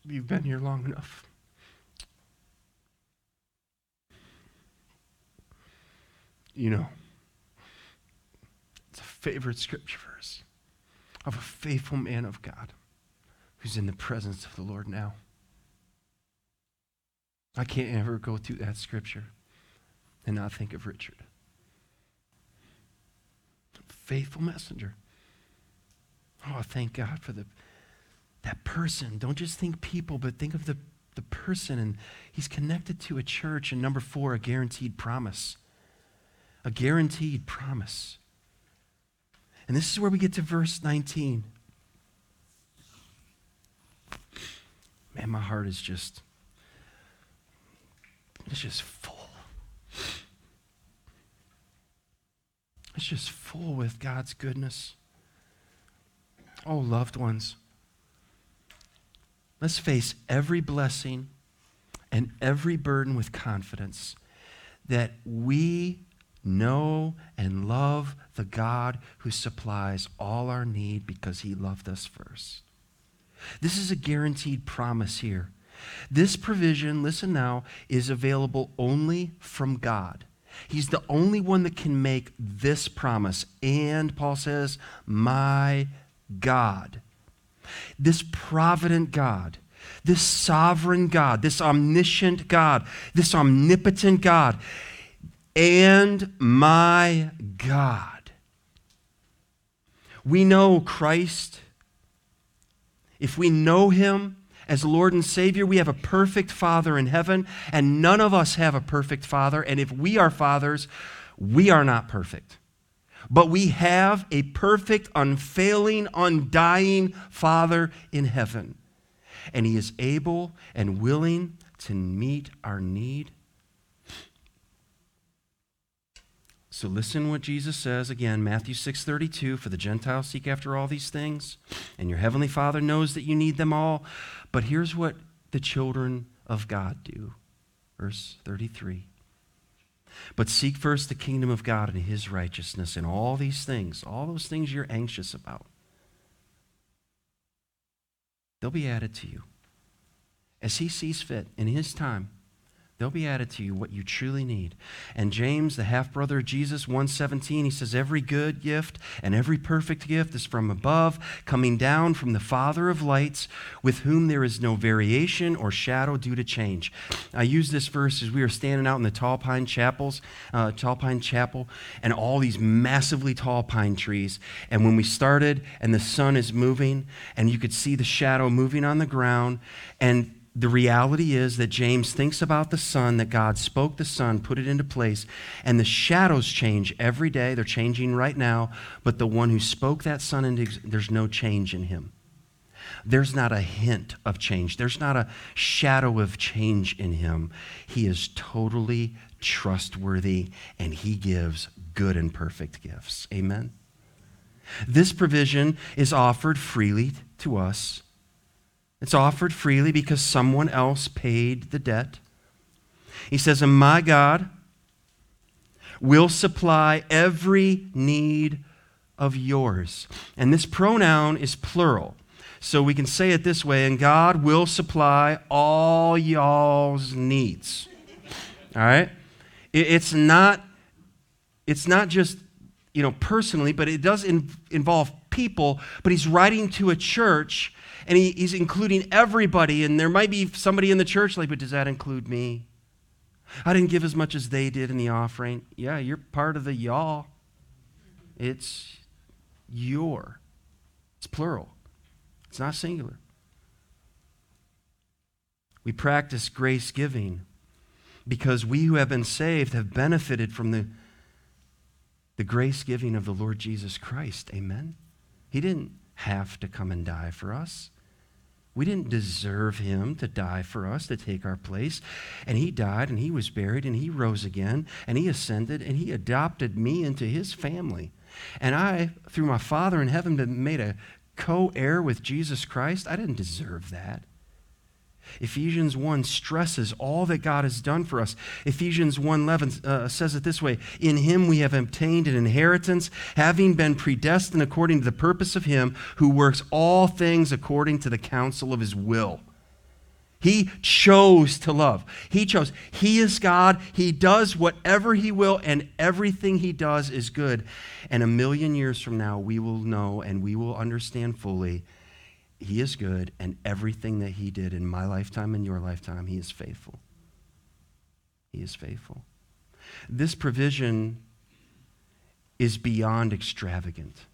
You've 0.07 0.27
been 0.27 0.45
here 0.45 0.59
long 0.59 0.85
enough. 0.85 1.25
You 6.55 6.71
know, 6.71 6.87
it's 8.91 9.01
a 9.01 9.05
favorite 9.05 9.59
scripture 9.59 9.99
verse 10.15 10.43
of 11.25 11.37
a 11.37 11.41
faithful 11.41 11.97
man 11.97 12.25
of 12.25 12.43
God 12.43 12.73
who's 13.59 13.77
in 13.77 13.87
the 13.87 13.93
presence 13.93 14.45
of 14.45 14.57
the 14.57 14.63
Lord 14.63 14.89
now. 14.89 15.15
I 17.57 17.65
can't 17.65 17.95
ever 17.95 18.19
go 18.19 18.37
through 18.37 18.57
that 18.57 18.77
scripture 18.77 19.25
and 20.27 20.37
not 20.37 20.53
think 20.53 20.73
of 20.73 20.87
Richard. 20.87 21.17
Faithful 23.89 24.43
messenger. 24.43 24.95
Oh, 26.47 26.63
thank 26.63 26.95
God 26.95 27.21
for 27.21 27.33
the 27.33 27.47
that 28.43 28.64
person. 28.64 29.18
Don't 29.18 29.36
just 29.36 29.59
think 29.59 29.80
people, 29.80 30.18
but 30.18 30.38
think 30.38 30.55
of 30.55 30.66
the, 30.66 30.76
the 31.14 31.22
person. 31.22 31.78
And 31.78 31.97
he's 32.30 32.49
connected 32.49 33.01
to 33.01 33.18
a 33.18 33.22
church. 33.22 33.72
And 33.72 33.82
number 33.82 34.01
four, 34.01 34.34
a 34.34 34.38
guaranteed 34.38 34.97
promise. 34.97 35.57
A 36.64 36.70
guaranteed 36.70 37.47
promise. 37.47 38.18
And 39.68 39.76
this 39.76 39.91
is 39.91 40.01
where 40.01 40.11
we 40.11 40.18
get 40.18 40.32
to 40.34 40.43
verse 40.43 40.82
19. 40.82 41.45
Man, 45.14 45.30
my 45.30 45.41
heart 45.41 45.66
is 45.66 45.80
just, 45.80 46.22
it's 48.47 48.61
just 48.61 48.82
full. 48.82 49.14
It's 52.97 53.07
just 53.07 53.30
full 53.30 53.74
with 53.74 53.99
God's 53.99 54.34
goodness. 54.34 54.95
Oh, 56.66 56.78
loved 56.78 57.16
ones. 57.16 57.57
Let's 59.61 59.79
face 59.79 60.15
every 60.29 60.61
blessing 60.61 61.29
and 62.11 62.33
every 62.41 62.77
burden 62.77 63.15
with 63.15 63.33
confidence 63.33 64.17
that 64.89 65.13
we 65.25 66.01
know 66.43 67.15
and 67.37 67.69
love 67.69 68.17
the 68.35 68.45
God 68.45 68.99
who 69.19 69.31
supplies 69.31 70.09
all 70.19 70.49
our 70.49 70.65
need 70.65 71.07
because 71.07 71.41
he 71.41 71.55
loved 71.55 71.89
us 71.89 72.07
first. 72.07 72.63
This 73.61 73.77
is 73.77 73.91
a 73.91 73.97
guaranteed 73.97 74.67
promise 74.67 75.21
here. 75.21 75.51
This 76.11 76.37
provision, 76.37 77.03
listen 77.03 77.33
now, 77.33 77.65
is 77.89 78.11
available 78.11 78.71
only 78.79 79.33
from 79.39 79.77
God. 79.77 80.25
He's 80.69 80.89
the 80.89 81.03
only 81.09 81.41
one 81.41 81.63
that 81.63 81.77
can 81.77 82.03
make 82.03 82.33
this 82.39 82.89
promise. 82.89 83.47
And 83.63 84.17
Paul 84.17 84.37
says, 84.37 84.79
My 85.07 85.89
God 86.39 87.01
this 87.99 88.25
provident 88.33 89.11
God, 89.11 89.59
this 90.05 90.23
sovereign 90.23 91.09
God, 91.09 91.43
this 91.43 91.61
omniscient 91.61 92.49
God, 92.49 92.87
this 93.14 93.35
omnipotent 93.35 94.21
God, 94.21 94.59
and 95.57 96.33
my 96.39 97.31
God. 97.57 98.31
We 100.25 100.45
know 100.45 100.81
Christ. 100.81 101.61
If 103.18 103.37
we 103.37 103.51
know 103.51 103.91
him 103.91 104.37
as 104.68 104.85
Lord 104.85 105.12
and 105.12 105.25
Savior, 105.25 105.66
we 105.66 105.79
have 105.79 105.89
a 105.89 105.93
perfect 105.93 106.51
Father 106.53 106.97
in 106.97 107.07
heaven, 107.07 107.47
and 107.73 108.01
none 108.01 108.21
of 108.21 108.33
us 108.33 108.55
have 108.55 108.75
a 108.75 108.81
perfect 108.81 109.27
Father. 109.27 109.62
And 109.62 109.81
if 109.81 109.91
we 109.91 110.16
are 110.16 110.31
fathers, 110.31 110.87
we 111.37 111.71
are 111.71 111.85
not 111.85 112.09
perfect. 112.09 112.59
But 113.29 113.51
we 113.51 113.68
have 113.68 114.25
a 114.31 114.43
perfect, 114.43 115.09
unfailing, 115.14 116.09
undying 116.14 117.12
Father 117.31 117.91
in 118.12 118.27
heaven. 118.27 118.77
And 119.53 119.66
He 119.66 119.77
is 119.77 119.93
able 119.99 120.53
and 120.75 121.01
willing 121.01 121.59
to 121.79 121.95
meet 121.95 122.51
our 122.62 122.81
need. 122.81 123.33
So 126.73 126.89
listen 126.89 127.29
what 127.31 127.43
Jesus 127.43 127.77
says 127.77 128.09
again, 128.09 128.43
Matthew 128.43 128.75
6:32, 128.75 129.59
for 129.59 129.68
the 129.68 129.77
Gentiles 129.77 130.29
seek 130.29 130.47
after 130.47 130.77
all 130.77 130.87
these 130.87 131.11
things, 131.11 131.59
and 131.99 132.09
your 132.09 132.18
heavenly 132.18 132.49
Father 132.49 132.81
knows 132.81 133.12
that 133.12 133.25
you 133.25 133.35
need 133.35 133.59
them 133.59 133.73
all. 133.73 134.03
But 134.51 134.64
here's 134.64 134.97
what 134.97 135.16
the 135.51 135.61
children 135.61 136.27
of 136.47 136.68
God 136.68 137.05
do. 137.05 137.35
Verse 137.99 138.39
33. 138.47 139.10
But 140.37 140.49
seek 140.49 140.77
first 140.77 141.09
the 141.09 141.14
kingdom 141.14 141.51
of 141.51 141.64
God 141.64 141.89
and 141.89 142.03
his 142.03 142.31
righteousness 142.31 142.97
and 142.97 143.07
all 143.07 143.37
these 143.37 143.64
things, 143.64 144.03
all 144.07 144.27
those 144.27 144.47
things 144.47 144.73
you're 144.73 144.87
anxious 144.91 145.35
about, 145.35 145.66
they'll 148.61 148.71
be 148.71 148.89
added 148.89 149.14
to 149.16 149.27
you 149.27 149.45
as 150.62 150.77
he 150.77 150.89
sees 150.89 151.23
fit 151.23 151.49
in 151.57 151.66
his 151.66 151.95
time. 151.95 152.31
They'll 153.01 153.09
be 153.09 153.27
added 153.27 153.49
to 153.53 153.65
you 153.65 153.73
what 153.73 153.95
you 153.95 154.03
truly 154.03 154.45
need. 154.45 154.75
And 155.17 155.33
James, 155.33 155.77
the 155.77 155.85
half 155.85 156.13
brother 156.13 156.41
of 156.41 156.45
Jesus, 156.45 156.87
117, 156.87 157.65
he 157.65 157.71
says, 157.71 157.95
Every 157.95 158.21
good 158.21 158.61
gift 158.61 158.99
and 159.23 159.35
every 159.35 159.57
perfect 159.57 160.07
gift 160.07 160.35
is 160.35 160.45
from 160.45 160.71
above, 160.71 161.19
coming 161.47 161.79
down 161.79 162.13
from 162.13 162.35
the 162.35 162.39
Father 162.39 162.91
of 162.91 163.01
lights, 163.01 163.49
with 163.83 164.01
whom 164.01 164.29
there 164.29 164.45
is 164.45 164.61
no 164.61 164.75
variation 164.75 165.57
or 165.57 165.71
shadow 165.71 166.19
due 166.19 166.35
to 166.35 166.45
change. 166.45 166.93
I 167.33 167.45
use 167.45 167.71
this 167.71 167.89
verse 167.89 168.23
as 168.23 168.31
we 168.31 168.43
were 168.43 168.51
standing 168.51 168.87
out 168.87 168.97
in 168.97 169.03
the 169.03 169.11
tall 169.11 169.39
pine 169.39 169.65
chapels, 169.65 170.21
uh, 170.53 170.73
tall 170.73 170.97
pine 170.97 171.21
chapel, 171.21 171.71
and 172.03 172.13
all 172.13 172.39
these 172.39 172.59
massively 172.59 173.33
tall 173.33 173.63
pine 173.63 173.97
trees. 173.97 174.39
And 174.71 174.85
when 174.85 174.97
we 174.97 175.05
started, 175.05 175.65
and 175.81 175.95
the 175.95 176.01
sun 176.01 176.37
is 176.37 176.53
moving, 176.53 177.07
and 177.35 177.49
you 177.49 177.59
could 177.59 177.73
see 177.73 177.95
the 177.95 178.05
shadow 178.05 178.51
moving 178.51 178.85
on 178.85 178.99
the 178.99 179.07
ground, 179.07 179.59
and 180.03 180.35
the 180.55 180.69
reality 180.69 181.35
is 181.35 181.57
that 181.59 181.69
James 181.69 182.13
thinks 182.13 182.43
about 182.43 182.71
the 182.71 182.77
sun, 182.77 183.19
that 183.19 183.31
God 183.31 183.57
spoke 183.57 183.97
the 183.97 184.05
sun, 184.05 184.41
put 184.41 184.59
it 184.59 184.67
into 184.67 184.83
place, 184.83 185.25
and 185.65 185.79
the 185.79 185.85
shadows 185.85 186.49
change 186.49 186.95
every 186.99 187.31
day. 187.31 187.55
They're 187.55 187.65
changing 187.65 188.15
right 188.17 188.37
now, 188.37 188.71
but 189.05 189.19
the 189.19 189.29
one 189.29 189.51
who 189.51 189.61
spoke 189.61 190.03
that 190.03 190.21
sun 190.21 190.45
into 190.45 190.81
there's 190.85 191.11
no 191.11 191.29
change 191.29 191.73
in 191.73 191.85
him. 191.85 192.13
There's 193.05 193.35
not 193.35 193.53
a 193.53 193.61
hint 193.61 194.17
of 194.25 194.39
change. 194.39 194.77
There's 194.77 194.99
not 194.99 195.17
a 195.17 195.29
shadow 195.55 196.19
of 196.19 196.37
change 196.37 196.99
in 196.99 197.13
him. 197.13 197.53
He 197.87 198.07
is 198.07 198.29
totally 198.35 199.15
trustworthy 199.41 200.51
and 200.79 200.93
he 200.93 201.15
gives 201.15 201.69
good 201.95 202.17
and 202.17 202.35
perfect 202.35 202.83
gifts. 202.83 203.27
Amen. 203.33 203.73
This 204.87 205.13
provision 205.13 205.79
is 205.97 206.13
offered 206.13 206.59
freely 206.59 207.13
to 207.39 207.57
us 207.57 208.03
it's 209.01 209.15
offered 209.15 209.53
freely 209.53 209.93
because 209.93 210.21
someone 210.21 210.69
else 210.69 211.09
paid 211.09 211.71
the 211.71 211.79
debt. 211.79 212.19
He 213.31 213.39
says, 213.39 213.63
And 213.63 213.73
my 213.73 214.01
God 214.01 214.49
will 216.01 216.29
supply 216.29 217.05
every 217.11 217.87
need 217.95 218.61
of 219.19 219.37
yours. 219.37 220.09
And 220.37 220.53
this 220.53 220.67
pronoun 220.67 221.37
is 221.37 221.57
plural. 221.57 222.15
So 222.59 222.83
we 222.83 222.93
can 222.93 223.07
say 223.07 223.31
it 223.31 223.43
this 223.43 223.65
way, 223.65 223.87
and 223.87 223.99
God 223.99 224.43
will 224.43 224.67
supply 224.67 225.39
all 225.51 226.19
y'all's 226.19 227.15
needs. 227.15 227.89
All 228.77 228.83
right? 228.83 229.09
It's 229.73 230.13
not, 230.13 230.63
it's 231.67 231.89
not 231.89 232.09
just, 232.09 232.37
you 232.93 233.03
know, 233.03 233.13
personally, 233.13 233.73
but 233.73 233.89
it 233.89 234.03
does 234.03 234.25
in, 234.25 234.51
involve 234.71 235.11
people, 235.31 235.81
but 236.03 236.13
he's 236.13 236.27
writing 236.27 236.69
to 236.71 236.91
a 236.91 236.97
church 236.97 237.73
and 238.11 238.19
he, 238.19 238.33
he's 238.33 238.55
including 238.55 239.07
everybody. 239.13 239.85
And 239.85 239.99
there 239.99 240.09
might 240.09 240.31
be 240.31 240.49
somebody 240.49 240.91
in 240.91 240.99
the 240.99 241.05
church 241.05 241.37
like, 241.37 241.49
but 241.49 241.61
does 241.61 241.71
that 241.71 241.87
include 241.87 242.27
me? 242.29 242.67
I 243.65 243.73
didn't 243.73 243.91
give 243.91 244.03
as 244.03 244.17
much 244.17 244.35
as 244.35 244.49
they 244.49 244.69
did 244.69 244.91
in 244.91 244.97
the 244.97 245.09
offering. 245.09 245.65
Yeah, 245.77 245.99
you're 245.99 246.17
part 246.17 246.57
of 246.57 246.65
the 246.65 246.75
y'all. 246.75 247.27
It's 248.37 248.97
your. 249.69 250.41
It's 251.19 251.29
plural. 251.29 251.69
It's 252.49 252.59
not 252.59 252.75
singular. 252.75 253.21
We 255.85 255.93
practice 255.93 256.49
grace 256.49 256.91
giving 256.91 257.43
because 258.27 258.67
we 258.67 258.85
who 258.85 258.97
have 258.97 259.09
been 259.09 259.25
saved 259.25 259.73
have 259.73 259.95
benefited 259.95 260.53
from 260.53 260.73
the, 260.73 260.89
the 262.37 262.45
grace 262.45 262.83
giving 262.83 263.15
of 263.15 263.25
the 263.25 263.33
Lord 263.33 263.61
Jesus 263.61 263.99
Christ. 263.99 264.51
Amen? 264.53 264.97
He 265.49 265.61
didn't 265.61 265.93
have 266.15 266.59
to 266.59 266.67
come 266.67 266.91
and 266.91 267.07
die 267.07 267.31
for 267.31 267.55
us. 267.55 267.91
We 268.81 268.87
didn't 268.87 269.11
deserve 269.11 269.81
him 269.81 270.16
to 270.16 270.26
die 270.26 270.62
for 270.62 270.87
us, 270.87 271.07
to 271.09 271.16
take 271.18 271.45
our 271.45 271.59
place. 271.59 272.01
And 272.47 272.57
he 272.57 272.70
died, 272.70 273.11
and 273.11 273.18
he 273.18 273.31
was 273.31 273.51
buried, 273.51 273.85
and 273.85 273.95
he 273.95 274.09
rose 274.09 274.43
again, 274.43 274.87
and 275.07 275.18
he 275.18 275.28
ascended, 275.28 275.83
and 275.83 275.99
he 275.99 276.12
adopted 276.12 276.78
me 276.78 277.05
into 277.05 277.26
his 277.26 277.53
family. 277.53 278.11
And 278.59 278.74
I, 278.74 279.11
through 279.28 279.45
my 279.45 279.59
Father 279.59 280.01
in 280.01 280.09
heaven, 280.09 280.35
been 280.37 280.64
made 280.64 280.81
a 280.81 280.97
co 281.37 281.70
heir 281.76 282.01
with 282.01 282.22
Jesus 282.22 282.64
Christ. 282.64 283.07
I 283.07 283.16
didn't 283.16 283.37
deserve 283.37 283.91
that. 283.91 284.22
Ephesians 285.41 285.97
1 285.97 286.24
stresses 286.24 286.95
all 286.99 287.26
that 287.26 287.39
God 287.39 287.64
has 287.64 287.81
done 287.81 288.05
for 288.05 288.20
us. 288.20 288.37
Ephesians 288.64 289.18
1:11 289.18 289.85
uh, 289.85 290.09
says 290.09 290.35
it 290.35 290.43
this 290.43 290.61
way, 290.61 290.78
"In 290.99 291.18
him 291.18 291.47
we 291.47 291.59
have 291.59 291.74
obtained 291.74 292.26
an 292.26 292.37
inheritance, 292.37 293.11
having 293.37 293.74
been 293.74 293.95
predestined 293.95 294.62
according 294.62 295.01
to 295.01 295.05
the 295.05 295.12
purpose 295.12 295.57
of 295.57 295.64
him 295.64 295.95
who 296.16 296.28
works 296.28 296.62
all 296.70 297.07
things 297.07 297.53
according 297.53 297.99
to 298.01 298.11
the 298.11 298.18
counsel 298.18 298.72
of 298.72 298.81
his 298.81 298.95
will." 298.95 299.41
He 300.41 300.70
chose 300.81 301.59
to 301.61 301.72
love. 301.72 302.05
He 302.31 302.47
chose. 302.47 302.72
He 302.91 303.18
is 303.18 303.39
God. 303.39 303.78
He 303.93 304.11
does 304.11 304.57
whatever 304.57 305.14
He 305.14 305.31
will, 305.31 305.61
and 305.62 305.89
everything 305.99 306.59
He 306.59 306.72
does 306.72 307.11
is 307.11 307.28
good. 307.28 307.64
And 308.09 308.22
a 308.22 308.26
million 308.26 308.74
years 308.74 309.03
from 309.03 309.18
now, 309.18 309.39
we 309.39 309.59
will 309.59 309.78
know 309.78 310.22
and 310.22 310.43
we 310.43 310.57
will 310.57 310.74
understand 310.74 311.39
fully 311.39 311.83
he 312.61 312.83
is 312.83 312.95
good, 312.95 313.33
and 313.41 313.57
everything 313.65 314.19
that 314.21 314.33
He 314.33 314.51
did 314.51 314.75
in 314.75 314.87
my 314.87 315.07
lifetime 315.07 315.55
and 315.55 315.65
your 315.65 315.81
lifetime, 315.81 316.27
He 316.27 316.37
is 316.37 316.51
faithful. 316.51 317.01
He 318.53 318.61
is 318.61 318.75
faithful. 318.75 319.25
This 320.09 320.35
provision 320.35 321.23
is 322.59 322.77
beyond 322.77 323.33
extravagant, 323.33 324.27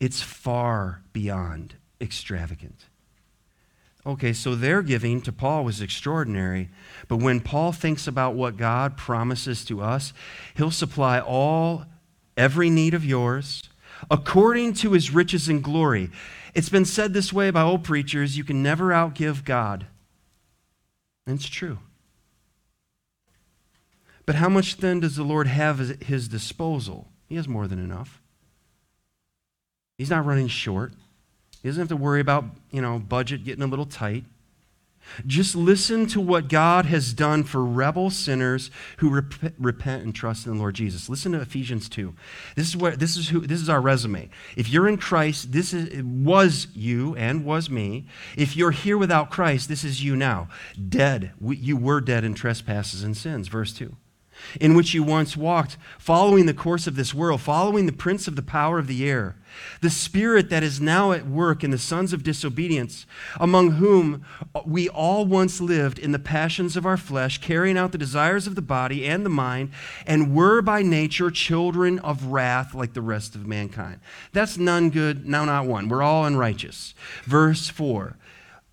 it's 0.00 0.22
far 0.22 1.02
beyond 1.12 1.74
extravagant. 2.00 2.86
Okay, 4.04 4.32
so 4.32 4.56
their 4.56 4.82
giving 4.82 5.20
to 5.20 5.32
Paul 5.32 5.62
was 5.62 5.80
extraordinary, 5.80 6.70
but 7.06 7.18
when 7.18 7.38
Paul 7.38 7.70
thinks 7.70 8.08
about 8.08 8.34
what 8.34 8.56
God 8.56 8.96
promises 8.96 9.64
to 9.66 9.80
us, 9.80 10.12
he'll 10.54 10.72
supply 10.72 11.20
all, 11.20 11.84
every 12.36 12.68
need 12.68 12.94
of 12.94 13.04
yours 13.04 13.68
according 14.10 14.74
to 14.74 14.92
his 14.92 15.10
riches 15.12 15.48
and 15.48 15.62
glory. 15.62 16.10
It's 16.54 16.68
been 16.68 16.84
said 16.84 17.14
this 17.14 17.32
way 17.32 17.50
by 17.50 17.62
old 17.62 17.84
preachers 17.84 18.36
you 18.36 18.44
can 18.44 18.62
never 18.62 18.88
outgive 18.88 19.44
God. 19.44 19.86
And 21.26 21.38
it's 21.38 21.48
true. 21.48 21.78
But 24.26 24.36
how 24.36 24.48
much 24.48 24.76
then 24.76 25.00
does 25.00 25.16
the 25.16 25.22
Lord 25.22 25.46
have 25.46 25.80
at 25.90 26.04
his 26.04 26.28
disposal? 26.28 27.08
He 27.28 27.36
has 27.36 27.48
more 27.48 27.66
than 27.66 27.78
enough. 27.78 28.20
He's 29.98 30.10
not 30.10 30.26
running 30.26 30.48
short. 30.48 30.92
He 31.62 31.68
doesn't 31.68 31.80
have 31.80 31.88
to 31.88 31.96
worry 31.96 32.20
about, 32.20 32.44
you 32.70 32.82
know, 32.82 32.98
budget 32.98 33.44
getting 33.44 33.62
a 33.62 33.68
little 33.68 33.86
tight. 33.86 34.24
Just 35.26 35.54
listen 35.54 36.06
to 36.06 36.20
what 36.20 36.48
God 36.48 36.86
has 36.86 37.12
done 37.12 37.44
for 37.44 37.64
rebel 37.64 38.10
sinners 38.10 38.70
who 38.98 39.10
rep- 39.10 39.52
repent 39.58 40.04
and 40.04 40.14
trust 40.14 40.46
in 40.46 40.54
the 40.54 40.58
Lord 40.58 40.74
Jesus. 40.74 41.08
Listen 41.08 41.32
to 41.32 41.40
Ephesians 41.40 41.88
2. 41.88 42.14
This 42.56 42.68
is 42.68 42.76
where 42.76 42.96
this 42.96 43.16
is 43.16 43.28
who 43.28 43.40
this 43.40 43.60
is 43.60 43.68
our 43.68 43.80
resume. 43.80 44.30
If 44.56 44.68
you're 44.68 44.88
in 44.88 44.98
Christ, 44.98 45.52
this 45.52 45.72
is, 45.72 46.02
was 46.02 46.68
you 46.74 47.14
and 47.16 47.44
was 47.44 47.68
me. 47.70 48.06
If 48.36 48.56
you're 48.56 48.70
here 48.70 48.98
without 48.98 49.30
Christ, 49.30 49.68
this 49.68 49.84
is 49.84 50.02
you 50.02 50.16
now. 50.16 50.48
Dead. 50.88 51.32
We, 51.40 51.56
you 51.56 51.76
were 51.76 52.00
dead 52.00 52.24
in 52.24 52.34
trespasses 52.34 53.02
and 53.02 53.16
sins. 53.16 53.48
Verse 53.48 53.72
2 53.72 53.96
in 54.60 54.74
which 54.74 54.94
you 54.94 55.02
once 55.02 55.36
walked, 55.36 55.76
following 55.98 56.46
the 56.46 56.54
course 56.54 56.86
of 56.86 56.96
this 56.96 57.14
world, 57.14 57.40
following 57.40 57.86
the 57.86 57.92
prince 57.92 58.28
of 58.28 58.36
the 58.36 58.42
power 58.42 58.78
of 58.78 58.86
the 58.86 59.08
air, 59.08 59.36
the 59.80 59.90
spirit 59.90 60.50
that 60.50 60.62
is 60.62 60.80
now 60.80 61.12
at 61.12 61.26
work 61.26 61.62
in 61.62 61.70
the 61.70 61.78
sons 61.78 62.12
of 62.12 62.22
disobedience, 62.22 63.06
among 63.38 63.72
whom 63.72 64.24
we 64.64 64.88
all 64.88 65.24
once 65.24 65.60
lived 65.60 65.98
in 65.98 66.12
the 66.12 66.18
passions 66.18 66.76
of 66.76 66.86
our 66.86 66.96
flesh, 66.96 67.38
carrying 67.38 67.76
out 67.76 67.92
the 67.92 67.98
desires 67.98 68.46
of 68.46 68.54
the 68.54 68.62
body 68.62 69.06
and 69.06 69.24
the 69.24 69.30
mind, 69.30 69.70
and 70.06 70.34
were 70.34 70.62
by 70.62 70.82
nature 70.82 71.30
children 71.30 71.98
of 72.00 72.26
wrath 72.26 72.74
like 72.74 72.94
the 72.94 73.02
rest 73.02 73.34
of 73.34 73.46
mankind. 73.46 74.00
That's 74.32 74.56
none 74.56 74.90
good, 74.90 75.26
now 75.26 75.44
not 75.44 75.66
one. 75.66 75.88
We're 75.88 76.02
all 76.02 76.24
unrighteous. 76.24 76.94
Verse 77.24 77.68
4. 77.68 78.16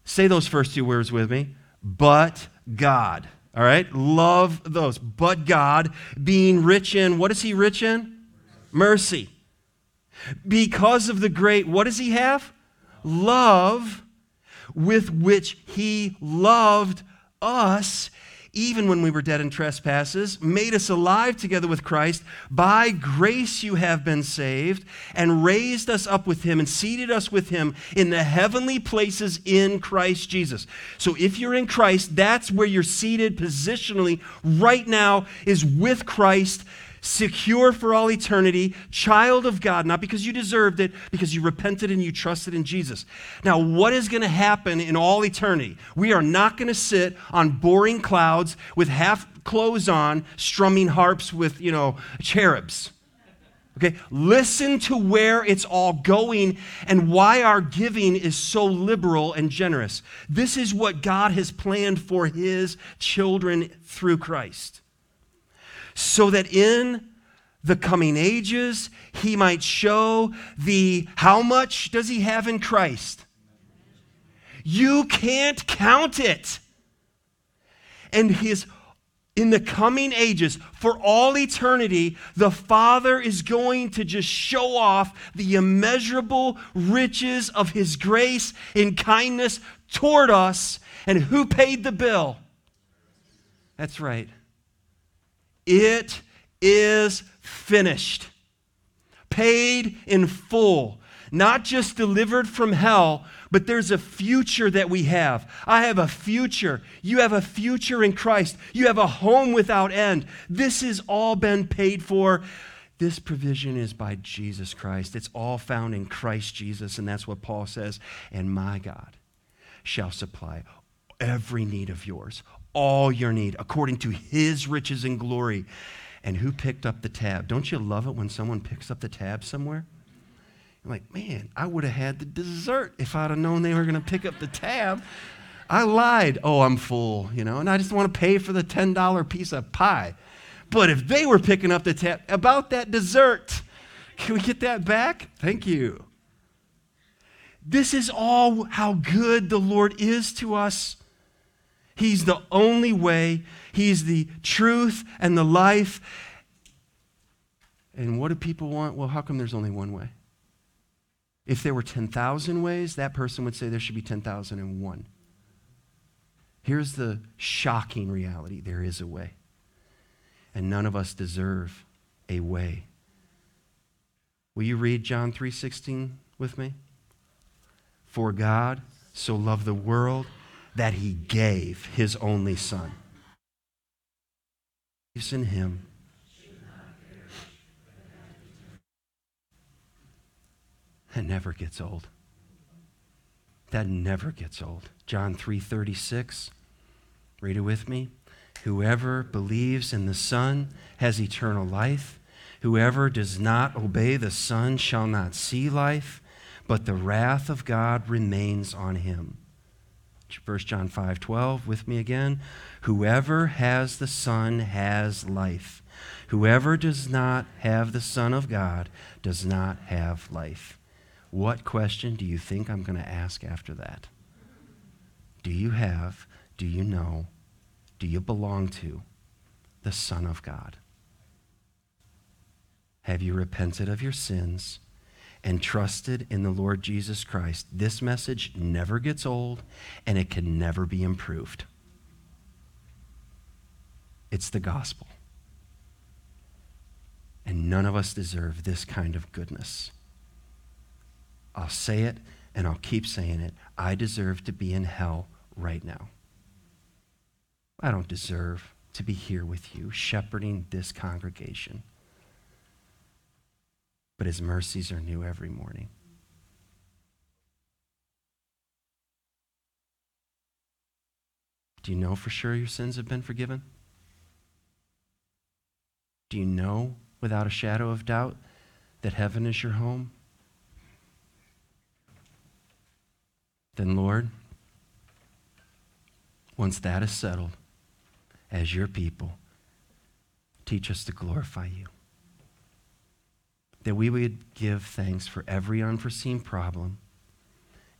Say 0.06 0.28
those 0.28 0.48
first 0.48 0.74
two 0.74 0.86
words 0.86 1.12
with 1.12 1.30
me. 1.30 1.56
But 1.84 2.48
God 2.76 3.30
all 3.60 3.66
right? 3.66 3.94
Love 3.94 4.62
those. 4.64 4.98
But 4.98 5.46
God, 5.46 5.94
being 6.22 6.64
rich 6.64 6.96
in, 6.96 7.18
what 7.18 7.30
is 7.30 7.42
He 7.42 7.54
rich 7.54 7.84
in? 7.84 8.24
Mercy. 8.72 9.30
Because 10.48 11.10
of 11.10 11.20
the 11.20 11.28
great, 11.28 11.68
what 11.68 11.84
does 11.84 11.98
He 11.98 12.12
have? 12.12 12.54
Love 13.04 14.06
with 14.74 15.10
which 15.10 15.58
He 15.66 16.16
loved 16.22 17.04
us 17.42 18.10
even 18.54 18.88
when 18.88 19.02
we 19.02 19.12
were 19.12 19.22
dead 19.22 19.42
in 19.42 19.50
trespasses, 19.50 20.42
made 20.42 20.74
us 20.74 20.90
alive 20.90 21.38
together 21.38 21.68
with 21.68 21.84
Christ. 21.84 22.24
By 22.50 22.92
grace 22.92 23.64
you 23.64 23.76
have 23.76 24.04
been 24.04 24.24
saved, 24.24 24.86
and 25.14 25.44
raised 25.44 25.90
us 25.90 26.08
up 26.08 26.26
with 26.26 26.44
him, 26.44 26.60
and 26.60 26.68
seated 26.68 27.12
us 27.12 27.32
with 27.32 27.50
him 27.50 27.76
in 27.96 28.10
the 28.10 28.24
heavenly 28.24 28.80
places 28.80 29.40
in 29.46 29.80
Christ 29.80 30.30
Jesus. 30.30 30.68
So 30.98 31.16
if 31.20 31.38
you're 31.38 31.54
in 31.54 31.68
Christ, 31.68 32.16
that's 32.16 32.52
where 32.52 32.68
you're 32.68 32.84
seated 32.84 33.38
positionally 33.38 34.20
right 34.44 34.88
now, 34.88 35.28
is 35.46 35.64
with 35.64 36.06
Christ 36.06 36.64
secure 37.02 37.72
for 37.72 37.94
all 37.94 38.12
eternity, 38.12 38.76
child 38.92 39.46
of 39.46 39.62
God, 39.62 39.86
not 39.86 40.02
because 40.02 40.26
you 40.26 40.34
deserved 40.34 40.80
it, 40.80 40.92
because 41.12 41.34
you 41.34 41.42
repented 41.42 41.92
and 41.92 42.02
you 42.02 42.12
trusted 42.12 42.54
in 42.54 42.64
Jesus. 42.64 43.06
Now, 43.44 43.58
what 43.58 43.94
is 43.94 44.08
going 44.08 44.22
to 44.22 44.28
happen 44.28 44.80
in 44.80 44.96
all 44.96 45.24
eternity? 45.24 45.78
We 45.96 46.14
are 46.14 46.22
not 46.22 46.58
going 46.58 46.68
to 46.68 46.74
sit 46.74 47.18
on 47.32 47.50
boring 47.50 48.02
clouds 48.02 48.58
with 48.76 48.88
half 48.88 49.28
clothes 49.44 49.90
on, 49.90 50.26
strumming 50.38 50.90
harps 50.90 51.34
with, 51.34 51.60
you 51.62 51.72
know, 51.72 51.98
cherubs. 52.22 52.92
Okay, 53.78 53.96
listen 54.12 54.78
to 54.80 54.98
where 54.98 55.46
it's 55.46 55.64
all 55.64 55.94
going 55.94 56.58
and 56.86 57.10
why 57.10 57.44
our 57.44 57.62
giving 57.62 58.18
is 58.18 58.36
so 58.36 58.66
liberal 58.66 59.32
and 59.32 59.50
generous. 59.50 60.02
This 60.28 60.58
is 60.58 60.74
what 60.74 61.02
God 61.02 61.32
has 61.32 61.50
planned 61.52 62.02
for 62.02 62.28
his 62.28 62.76
children 63.00 63.70
through 63.84 64.18
Christ 64.18 64.82
so 66.00 66.30
that 66.30 66.52
in 66.54 67.06
the 67.64 67.76
coming 67.76 68.16
ages 68.16 68.90
he 69.12 69.36
might 69.36 69.62
show 69.62 70.34
the 70.58 71.08
how 71.16 71.42
much 71.42 71.92
does 71.92 72.08
he 72.08 72.22
have 72.22 72.48
in 72.48 72.60
Christ? 72.60 73.26
You 74.64 75.06
can't 75.06 75.66
count 75.68 76.20
it. 76.20 76.60
And 78.12 78.32
his 78.32 78.66
in 79.36 79.52
the 79.52 79.60
coming 79.60 80.12
ages, 80.12 80.58
for 80.74 80.98
all 81.00 81.38
eternity, 81.38 82.18
the 82.36 82.52
Father 82.52 83.20
is 83.20 83.42
going 83.42 83.90
to 83.92 84.04
just 84.04 84.28
show 84.28 84.76
off 84.76 85.32
the 85.34 85.56
immeasurable 85.56 86.58
riches 86.74 87.50
of 87.50 87.70
His 87.70 87.96
grace 87.96 88.54
and 88.76 88.98
kindness 88.98 89.62
toward 89.92 90.30
us. 90.30 90.80
And 91.08 91.24
who 91.24 91.46
paid 91.46 91.86
the 91.86 91.94
bill? 91.94 92.36
That's 93.78 94.02
right. 94.02 94.28
It 95.70 96.22
is 96.62 97.22
finished. 97.42 98.28
Paid 99.30 99.98
in 100.08 100.26
full. 100.26 101.00
Not 101.32 101.64
just 101.64 101.96
delivered 101.96 102.50
from 102.50 102.72
hell, 102.72 103.24
but 103.52 103.68
there's 103.68 103.92
a 103.92 104.00
future 104.00 104.72
that 104.72 104.90
we 104.90 105.04
have. 105.04 105.48
I 105.68 105.84
have 105.84 106.00
a 106.00 106.08
future. 106.08 106.82
You 107.04 107.20
have 107.20 107.34
a 107.34 107.42
future 107.42 108.04
in 108.04 108.14
Christ. 108.14 108.58
You 108.74 108.88
have 108.88 108.98
a 108.98 109.06
home 109.06 109.54
without 109.54 109.92
end. 109.92 110.26
This 110.50 110.82
has 110.82 111.02
all 111.06 111.36
been 111.36 111.68
paid 111.68 112.02
for. 112.02 112.42
This 112.98 113.20
provision 113.20 113.78
is 113.78 113.94
by 113.94 114.16
Jesus 114.16 114.74
Christ. 114.74 115.16
It's 115.16 115.30
all 115.34 115.60
found 115.60 115.94
in 115.94 116.08
Christ 116.08 116.56
Jesus, 116.56 116.98
and 116.98 117.08
that's 117.08 117.28
what 117.28 117.44
Paul 117.44 117.68
says. 117.68 118.00
And 118.32 118.52
my 118.52 118.80
God 118.80 119.18
shall 119.84 120.12
supply 120.12 120.64
every 121.20 121.64
need 121.64 121.92
of 121.92 122.08
yours, 122.08 122.42
all 122.74 123.12
your 123.12 123.34
need, 123.34 123.56
according 123.60 123.98
to 123.98 124.10
his 124.10 124.68
riches 124.68 125.04
and 125.04 125.20
glory. 125.20 125.66
And 126.24 126.38
who 126.38 126.52
picked 126.52 126.86
up 126.86 127.02
the 127.02 127.10
tab? 127.10 127.48
Don't 127.48 127.72
you 127.72 127.80
love 127.80 128.06
it 128.06 128.12
when 128.12 128.30
someone 128.30 128.62
picks 128.62 128.92
up 128.92 129.00
the 129.00 129.10
tab 129.10 129.44
somewhere? 129.44 129.86
You're 130.84 130.92
like, 130.92 131.14
man, 131.14 131.50
I 131.56 131.66
would 131.66 131.84
have 131.84 131.94
had 131.94 132.20
the 132.20 132.26
dessert 132.26 132.94
if 132.98 133.16
I'd 133.16 133.32
have 133.32 133.40
known 133.40 133.62
they 133.62 133.74
were 133.74 133.84
going 133.84 133.96
to 133.96 134.02
pick 134.02 134.26
up 134.26 134.40
the 134.40 134.48
tab. 134.48 135.04
I 135.70 135.84
lied. 135.84 136.40
Oh, 136.44 136.62
I'm 136.62 136.78
full, 136.78 137.30
you 137.34 137.44
know, 137.44 137.60
and 137.60 137.70
I 137.70 137.78
just 137.78 137.92
want 137.92 138.14
to 138.14 138.20
pay 138.20 138.38
for 138.38 138.54
the 138.54 138.64
$10 138.64 139.30
piece 139.30 139.52
of 139.52 139.72
pie. 139.72 140.16
But 140.70 140.90
if 140.90 141.08
they 141.08 141.26
were 141.26 141.40
picking 141.40 141.72
up 141.72 141.84
the 141.84 141.94
tab 141.94 142.22
about 142.28 142.70
that 142.70 142.92
dessert, 142.92 143.62
can 144.18 144.36
we 144.36 144.42
get 144.42 144.60
that 144.62 144.86
back? 144.86 145.30
Thank 145.38 145.66
you. 145.66 146.06
This 147.66 147.94
is 147.94 148.10
all 148.10 148.64
how 148.66 148.94
good 148.94 149.50
the 149.50 149.60
Lord 149.60 150.00
is 150.02 150.34
to 150.36 150.56
us. 150.56 150.96
He's 152.00 152.26
the 152.26 152.42
only 152.52 152.94
way, 152.94 153.44
He's 153.72 154.06
the 154.06 154.28
truth 154.42 155.04
and 155.20 155.38
the 155.38 155.44
life. 155.44 156.02
And 157.96 158.20
what 158.20 158.30
do 158.30 158.36
people 158.36 158.70
want? 158.70 158.96
Well, 158.96 159.10
how 159.10 159.22
come 159.22 159.38
there's 159.38 159.54
only 159.54 159.72
one 159.72 159.92
way? 159.92 160.10
If 161.46 161.64
there 161.64 161.74
were 161.74 161.84
10,000 161.84 162.62
ways, 162.62 162.96
that 162.96 163.14
person 163.14 163.44
would 163.44 163.56
say 163.56 163.70
there 163.70 163.80
should 163.80 163.96
be 163.96 164.02
10,001. 164.02 165.08
Here's 166.62 166.94
the 166.94 167.20
shocking 167.38 168.10
reality 168.10 168.62
there 168.62 168.84
is 168.84 169.02
a 169.02 169.08
way 169.08 169.34
and 170.54 170.70
none 170.70 170.86
of 170.86 170.96
us 170.96 171.14
deserve 171.14 171.86
a 172.28 172.40
way. 172.40 172.84
Will 174.56 174.64
you 174.64 174.78
read 174.78 175.04
John 175.04 175.32
3:16 175.32 176.18
with 176.38 176.58
me? 176.58 176.74
For 178.06 178.32
God 178.32 178.82
so 179.14 179.36
loved 179.36 179.66
the 179.66 179.74
world 179.74 180.26
that 180.76 180.96
he 180.96 181.14
gave 181.14 181.86
his 181.88 182.16
only 182.18 182.56
son. 182.56 182.92
He's 185.16 185.34
in 185.34 185.46
him. 185.46 185.88
That 191.16 191.26
never 191.26 191.54
gets 191.54 191.82
old. 191.82 192.08
That 193.72 193.88
never 193.88 194.32
gets 194.32 194.62
old. 194.62 194.90
John 195.06 195.36
3:36. 195.36 196.52
Read 197.42 197.58
it 197.58 197.62
with 197.62 197.90
me. 197.90 198.10
Whoever 198.64 199.24
believes 199.24 199.94
in 199.94 200.06
the 200.06 200.14
Son 200.14 200.70
has 200.98 201.22
eternal 201.22 201.66
life. 201.66 202.20
Whoever 202.62 203.10
does 203.10 203.40
not 203.40 203.76
obey 203.76 204.18
the 204.18 204.32
Son 204.32 204.78
shall 204.78 205.08
not 205.08 205.34
see 205.34 205.70
life, 205.70 206.22
but 206.68 206.86
the 206.86 206.94
wrath 206.94 207.50
of 207.50 207.66
God 207.66 208.10
remains 208.10 208.74
on 208.74 208.98
him. 208.98 209.38
1 210.44 210.60
John 210.60 210.88
5 210.88 211.20
12, 211.20 211.68
with 211.68 211.88
me 211.88 211.98
again. 211.98 212.40
Whoever 212.82 213.48
has 213.48 213.98
the 213.98 214.08
Son 214.08 214.60
has 214.60 215.28
life. 215.28 215.82
Whoever 216.28 216.78
does 216.78 217.10
not 217.10 217.46
have 217.60 217.92
the 217.92 218.02
Son 218.02 218.34
of 218.34 218.50
God 218.50 218.90
does 219.22 219.46
not 219.46 219.78
have 219.88 220.32
life. 220.32 220.78
What 221.32 221.64
question 221.64 222.16
do 222.16 222.26
you 222.26 222.38
think 222.38 222.70
I'm 222.70 222.84
going 222.84 222.98
to 222.98 223.08
ask 223.08 223.44
after 223.44 223.74
that? 223.76 224.08
Do 225.44 225.52
you 225.52 225.72
have, 225.72 226.28
do 226.58 226.66
you 226.66 226.84
know 226.84 227.28
do 228.00 228.08
you 228.08 228.22
belong 228.22 228.70
to? 228.70 229.04
The 229.84 229.92
Son 229.92 230.26
of 230.26 230.42
God. 230.42 230.78
Have 233.02 233.22
you 233.22 233.34
repented 233.34 233.90
of 233.90 234.02
your 234.02 234.12
sins 234.12 234.80
and 235.44 235.62
trusted 235.62 236.28
in 236.30 236.44
the 236.44 236.50
Lord 236.50 236.82
Jesus 236.82 237.24
Christ? 237.24 237.68
This 237.72 238.02
message 238.02 238.54
never 238.56 239.00
gets 239.00 239.26
old 239.26 239.64
and 240.06 240.18
it 240.18 240.30
can 240.30 240.60
never 240.60 240.86
be 240.86 241.04
improved. 241.04 241.66
It's 244.32 244.50
the 244.50 244.60
gospel. 244.60 245.08
And 247.46 247.70
none 247.70 247.86
of 247.86 247.96
us 247.96 248.14
deserve 248.14 248.64
this 248.64 248.86
kind 248.86 249.16
of 249.16 249.32
goodness. 249.32 249.92
I'll 251.56 251.70
say 251.70 252.04
it 252.04 252.18
and 252.54 252.68
I'll 252.68 252.80
keep 252.82 253.08
saying 253.08 253.40
it. 253.40 253.54
I 253.78 253.96
deserve 253.96 254.44
to 254.44 254.52
be 254.52 254.74
in 254.74 254.84
hell 254.84 255.28
right 255.56 255.84
now. 255.84 256.10
I 257.80 257.92
don't 257.92 258.08
deserve 258.08 258.74
to 258.94 259.04
be 259.04 259.14
here 259.14 259.46
with 259.46 259.76
you, 259.76 259.92
shepherding 259.92 260.66
this 260.70 260.92
congregation. 260.92 261.84
But 264.20 264.28
his 264.28 264.42
mercies 264.42 264.92
are 264.92 265.00
new 265.00 265.24
every 265.24 265.48
morning. 265.48 265.88
Do 271.82 271.94
you 271.94 271.98
know 271.98 272.18
for 272.18 272.30
sure 272.30 272.54
your 272.54 272.68
sins 272.68 272.98
have 272.98 273.08
been 273.08 273.22
forgiven? 273.22 273.62
Do 276.30 276.38
you 276.38 276.46
know 276.46 276.96
without 277.22 277.48
a 277.48 277.50
shadow 277.50 277.92
of 277.92 278.06
doubt 278.06 278.36
that 279.02 279.14
heaven 279.14 279.46
is 279.48 279.64
your 279.64 279.72
home? 279.72 280.12
Then, 283.76 283.96
Lord, 283.96 284.30
once 286.58 286.78
that 286.80 287.02
is 287.02 287.12
settled, 287.12 287.52
as 288.52 288.76
your 288.76 288.90
people, 288.90 289.38
teach 290.66 290.92
us 290.92 291.06
to 291.06 291.14
glorify 291.14 291.68
you. 291.68 291.86
That 293.84 293.96
we 293.96 294.10
would 294.10 294.54
give 294.54 294.84
thanks 294.84 295.28
for 295.28 295.44
every 295.48 295.82
unforeseen 295.82 296.42
problem, 296.42 296.98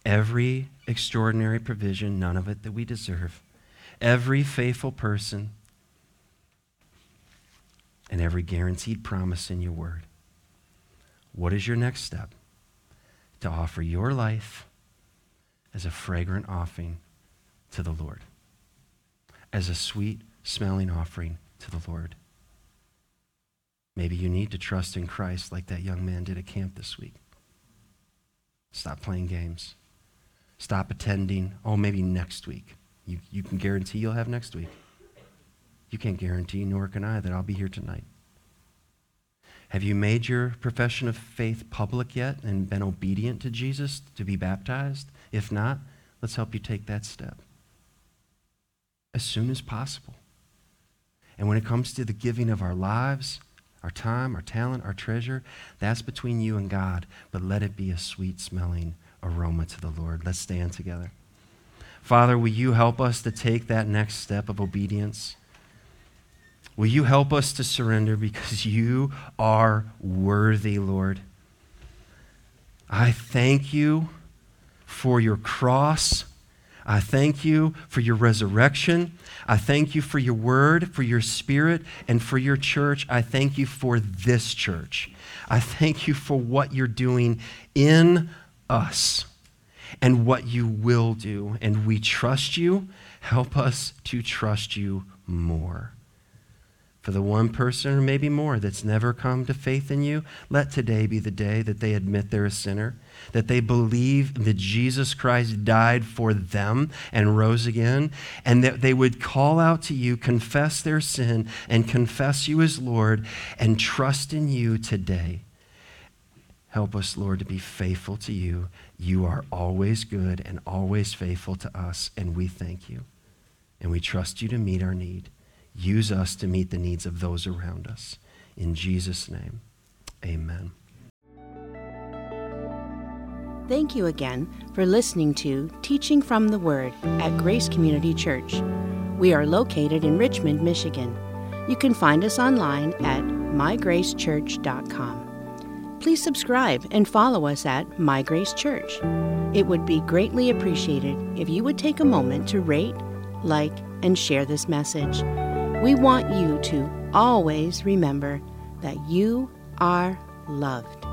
every 0.06 0.70
extraordinary 0.88 1.60
provision, 1.60 2.20
none 2.20 2.36
of 2.38 2.48
it 2.48 2.64
that 2.64 2.74
we 2.74 2.84
deserve, 2.86 3.42
every 4.02 4.44
faithful 4.44 4.92
person, 4.92 5.52
and 8.10 8.22
every 8.22 8.42
guaranteed 8.42 9.04
promise 9.04 9.50
in 9.50 9.62
your 9.62 9.72
word. 9.72 10.04
What 11.32 11.54
is 11.54 11.68
your 11.68 11.78
next 11.78 12.02
step? 12.02 12.34
To 13.42 13.48
offer 13.48 13.82
your 13.82 14.14
life 14.14 14.66
as 15.74 15.86
a 15.86 15.92
fragrant 15.92 16.50
offering 16.50 16.98
to 17.72 17.84
the 17.84 17.92
Lord, 17.92 18.22
as 19.54 19.70
a 19.70 19.76
sweet 19.76 20.22
smelling 20.44 20.90
offering 20.90 21.38
to 21.60 21.72
the 21.72 21.82
Lord. 21.88 22.16
Maybe 24.00 24.16
you 24.16 24.30
need 24.30 24.50
to 24.52 24.58
trust 24.58 24.96
in 24.96 25.08
Christ 25.08 25.52
like 25.52 25.66
that 25.66 25.82
young 25.82 26.06
man 26.06 26.24
did 26.24 26.38
at 26.38 26.46
camp 26.46 26.76
this 26.76 26.98
week. 26.98 27.16
Stop 28.72 29.02
playing 29.02 29.28
games. 29.28 29.76
Stop 30.58 30.90
attending. 30.90 31.56
Oh, 31.66 31.76
maybe 31.76 32.02
next 32.02 32.48
week. 32.48 32.78
You, 33.06 33.18
you 33.30 33.44
can 33.44 33.58
guarantee 33.58 34.00
you'll 34.00 34.14
have 34.14 34.30
next 34.30 34.56
week. 34.56 34.70
You 35.90 35.98
can't 35.98 36.16
guarantee, 36.16 36.64
nor 36.64 36.88
can 36.88 37.04
I, 37.04 37.20
that 37.20 37.34
I'll 37.34 37.44
be 37.44 37.56
here 37.56 37.68
tonight. 37.68 38.06
Have 39.68 39.84
you 39.84 39.96
made 39.96 40.30
your 40.30 40.56
profession 40.62 41.10
of 41.10 41.18
faith 41.18 41.70
public 41.70 42.16
yet 42.16 42.42
and 42.42 42.70
been 42.70 42.82
obedient 42.82 43.42
to 43.42 43.50
Jesus 43.50 44.02
to 44.16 44.24
be 44.24 44.38
baptized? 44.38 45.10
If 45.34 45.52
not, 45.52 45.80
let's 46.22 46.38
help 46.38 46.54
you 46.54 46.62
take 46.62 46.86
that 46.86 47.04
step 47.04 47.40
as 49.14 49.24
soon 49.24 49.50
as 49.50 49.60
possible. 49.60 50.14
And 51.38 51.50
when 51.50 51.58
it 51.58 51.66
comes 51.66 51.94
to 51.96 52.06
the 52.06 52.14
giving 52.14 52.50
of 52.50 52.62
our 52.62 52.74
lives, 52.74 53.42
our 53.84 53.90
time, 53.90 54.36
our 54.36 54.42
talent, 54.42 54.84
our 54.84 54.94
treasure, 54.94 55.44
that's 55.80 56.02
between 56.02 56.42
you 56.42 56.58
and 56.58 56.70
God. 56.70 57.06
But 57.32 57.42
let 57.42 57.64
it 57.64 57.76
be 57.76 57.92
a 57.92 57.98
sweet 57.98 58.40
smelling 58.40 58.96
aroma 59.24 59.66
to 59.66 59.82
the 59.82 59.90
Lord. 59.90 60.26
Let's 60.26 60.40
stand 60.40 60.74
together. 60.74 61.12
Father, 62.02 62.38
will 62.38 62.48
you 62.48 62.74
help 62.74 63.00
us 63.00 63.22
to 63.22 63.32
take 63.32 63.68
that 63.68 63.88
next 63.88 64.16
step 64.16 64.50
of 64.50 64.60
obedience? 64.60 65.36
Will 66.76 66.88
you 66.88 67.04
help 67.04 67.34
us 67.34 67.52
to 67.54 67.64
surrender 67.64 68.16
because 68.16 68.66
you 68.66 69.12
are 69.38 69.86
worthy, 70.00 70.80
Lord? 70.80 71.20
I 72.90 73.12
thank 73.12 73.74
you 73.74 74.10
for 74.86 75.20
your 75.20 75.38
cross. 75.38 76.26
I 76.90 77.02
thank 77.02 77.46
you 77.46 77.76
for 77.88 78.02
your 78.02 78.16
resurrection. 78.16 79.16
I 79.46 79.58
thank 79.58 79.94
you 79.94 80.02
for 80.02 80.18
your 80.18 80.34
word, 80.34 80.92
for 80.92 81.04
your 81.04 81.22
spirit, 81.22 81.84
and 82.08 82.20
for 82.22 82.40
your 82.40 82.58
church. 82.58 83.06
I 83.08 83.22
thank 83.22 83.60
you 83.60 83.68
for 83.68 84.00
this 84.00 84.56
church. 84.56 85.12
I 85.48 85.60
thank 85.60 86.08
you 86.08 86.16
for 86.16 86.40
what 86.40 86.74
you're 86.74 86.88
doing 86.88 87.42
in 87.76 88.32
us 88.68 89.26
and 90.02 90.26
what 90.26 90.48
you 90.48 90.66
will 90.66 91.14
do. 91.14 91.58
And 91.62 91.86
we 91.86 92.00
trust 92.00 92.58
you. 92.58 92.88
Help 93.22 93.56
us 93.56 93.94
to 94.06 94.24
trust 94.24 94.76
you 94.76 95.06
more. 95.28 95.94
For 97.02 97.12
the 97.12 97.22
one 97.22 97.50
person, 97.50 97.98
or 97.98 98.02
maybe 98.02 98.28
more, 98.28 98.60
that's 98.60 98.84
never 98.84 99.14
come 99.14 99.46
to 99.46 99.54
faith 99.54 99.90
in 99.90 100.04
you, 100.04 100.24
let 100.50 100.70
today 100.70 101.08
be 101.08 101.20
the 101.20 101.32
day 101.32 101.62
that 101.62 101.80
they 101.80 101.94
admit 101.94 102.30
they're 102.30 102.46
a 102.46 102.52
sinner, 102.52 102.98
that 103.32 103.48
they 103.48 103.62
believe 103.62 104.44
that 104.44 104.58
Jesus 104.58 105.14
Christ 105.14 105.64
died 105.64 106.04
for 106.04 106.34
them 106.34 106.92
and 107.14 107.38
rose 107.38 107.66
again, 107.66 108.12
and 108.44 108.66
that 108.66 108.82
they 108.82 108.94
would 108.94 109.22
call 109.22 109.62
out 109.62 109.82
to 109.84 109.94
you, 109.94 110.18
confess 110.18 110.82
their 110.82 111.00
sin, 111.00 111.48
and 111.70 111.88
confess 111.88 112.50
you 112.50 112.62
as 112.62 112.80
Lord, 112.80 113.26
and 113.58 113.80
trust 113.80 114.34
in 114.34 114.50
you 114.50 114.78
today. 114.78 115.44
Help 116.68 116.96
us, 116.96 117.16
Lord, 117.16 117.40
to 117.40 117.46
be 117.46 117.60
faithful 117.60 118.18
to 118.18 118.34
you. 118.34 118.68
You 118.98 119.26
are 119.26 119.46
always 119.52 120.04
good 120.04 120.42
and 120.46 120.60
always 120.68 121.14
faithful 121.14 121.56
to 121.56 121.78
us, 121.78 122.12
and 122.18 122.36
we 122.36 122.48
thank 122.48 122.90
you. 122.90 123.06
And 123.80 123.90
we 123.90 124.02
trust 124.02 124.42
you 124.42 124.50
to 124.50 124.58
meet 124.58 124.84
our 124.84 124.94
need. 124.94 125.30
Use 125.76 126.12
us 126.12 126.36
to 126.38 126.48
meet 126.48 126.72
the 126.72 126.78
needs 126.78 127.06
of 127.06 127.20
those 127.20 127.48
around 127.48 127.88
us. 127.88 128.18
In 128.58 128.76
Jesus' 128.76 129.30
name, 129.30 129.62
amen. 130.26 130.72
Thank 133.70 133.96
you 133.96 134.08
again 134.08 134.50
for 134.74 134.86
listening 134.86 135.34
to 135.36 135.70
Teaching 135.84 136.22
from 136.24 136.48
the 136.48 136.58
Word 136.58 136.92
at 137.04 137.38
Grace 137.38 137.70
Community 137.70 138.16
Church. 138.16 138.56
We 139.20 139.32
are 139.34 139.46
located 139.46 140.04
in 140.04 140.18
Richmond, 140.18 140.64
Michigan. 140.64 141.16
You 141.70 141.76
can 141.76 141.94
find 141.94 142.24
us 142.24 142.40
online 142.40 142.94
at 143.06 143.22
mygracechurch.com. 143.22 145.98
Please 146.00 146.24
subscribe 146.24 146.88
and 146.92 147.08
follow 147.08 147.46
us 147.46 147.64
at 147.66 148.00
My 148.00 148.24
Grace 148.24 148.54
Church. 148.54 149.00
It 149.54 149.68
would 149.68 149.86
be 149.86 150.00
greatly 150.02 150.50
appreciated 150.50 151.16
if 151.38 151.48
you 151.48 151.64
would 151.64 151.78
take 151.78 152.00
a 152.00 152.06
moment 152.06 152.50
to 152.50 152.60
rate, 152.62 152.96
like, 153.44 153.78
and 154.02 154.18
share 154.18 154.46
this 154.46 154.68
message. 154.68 155.22
We 155.82 155.96
want 155.96 156.30
you 156.34 156.60
to 156.64 157.10
always 157.14 157.86
remember 157.86 158.42
that 158.82 158.98
you 159.08 159.50
are 159.78 160.20
loved. 160.50 161.06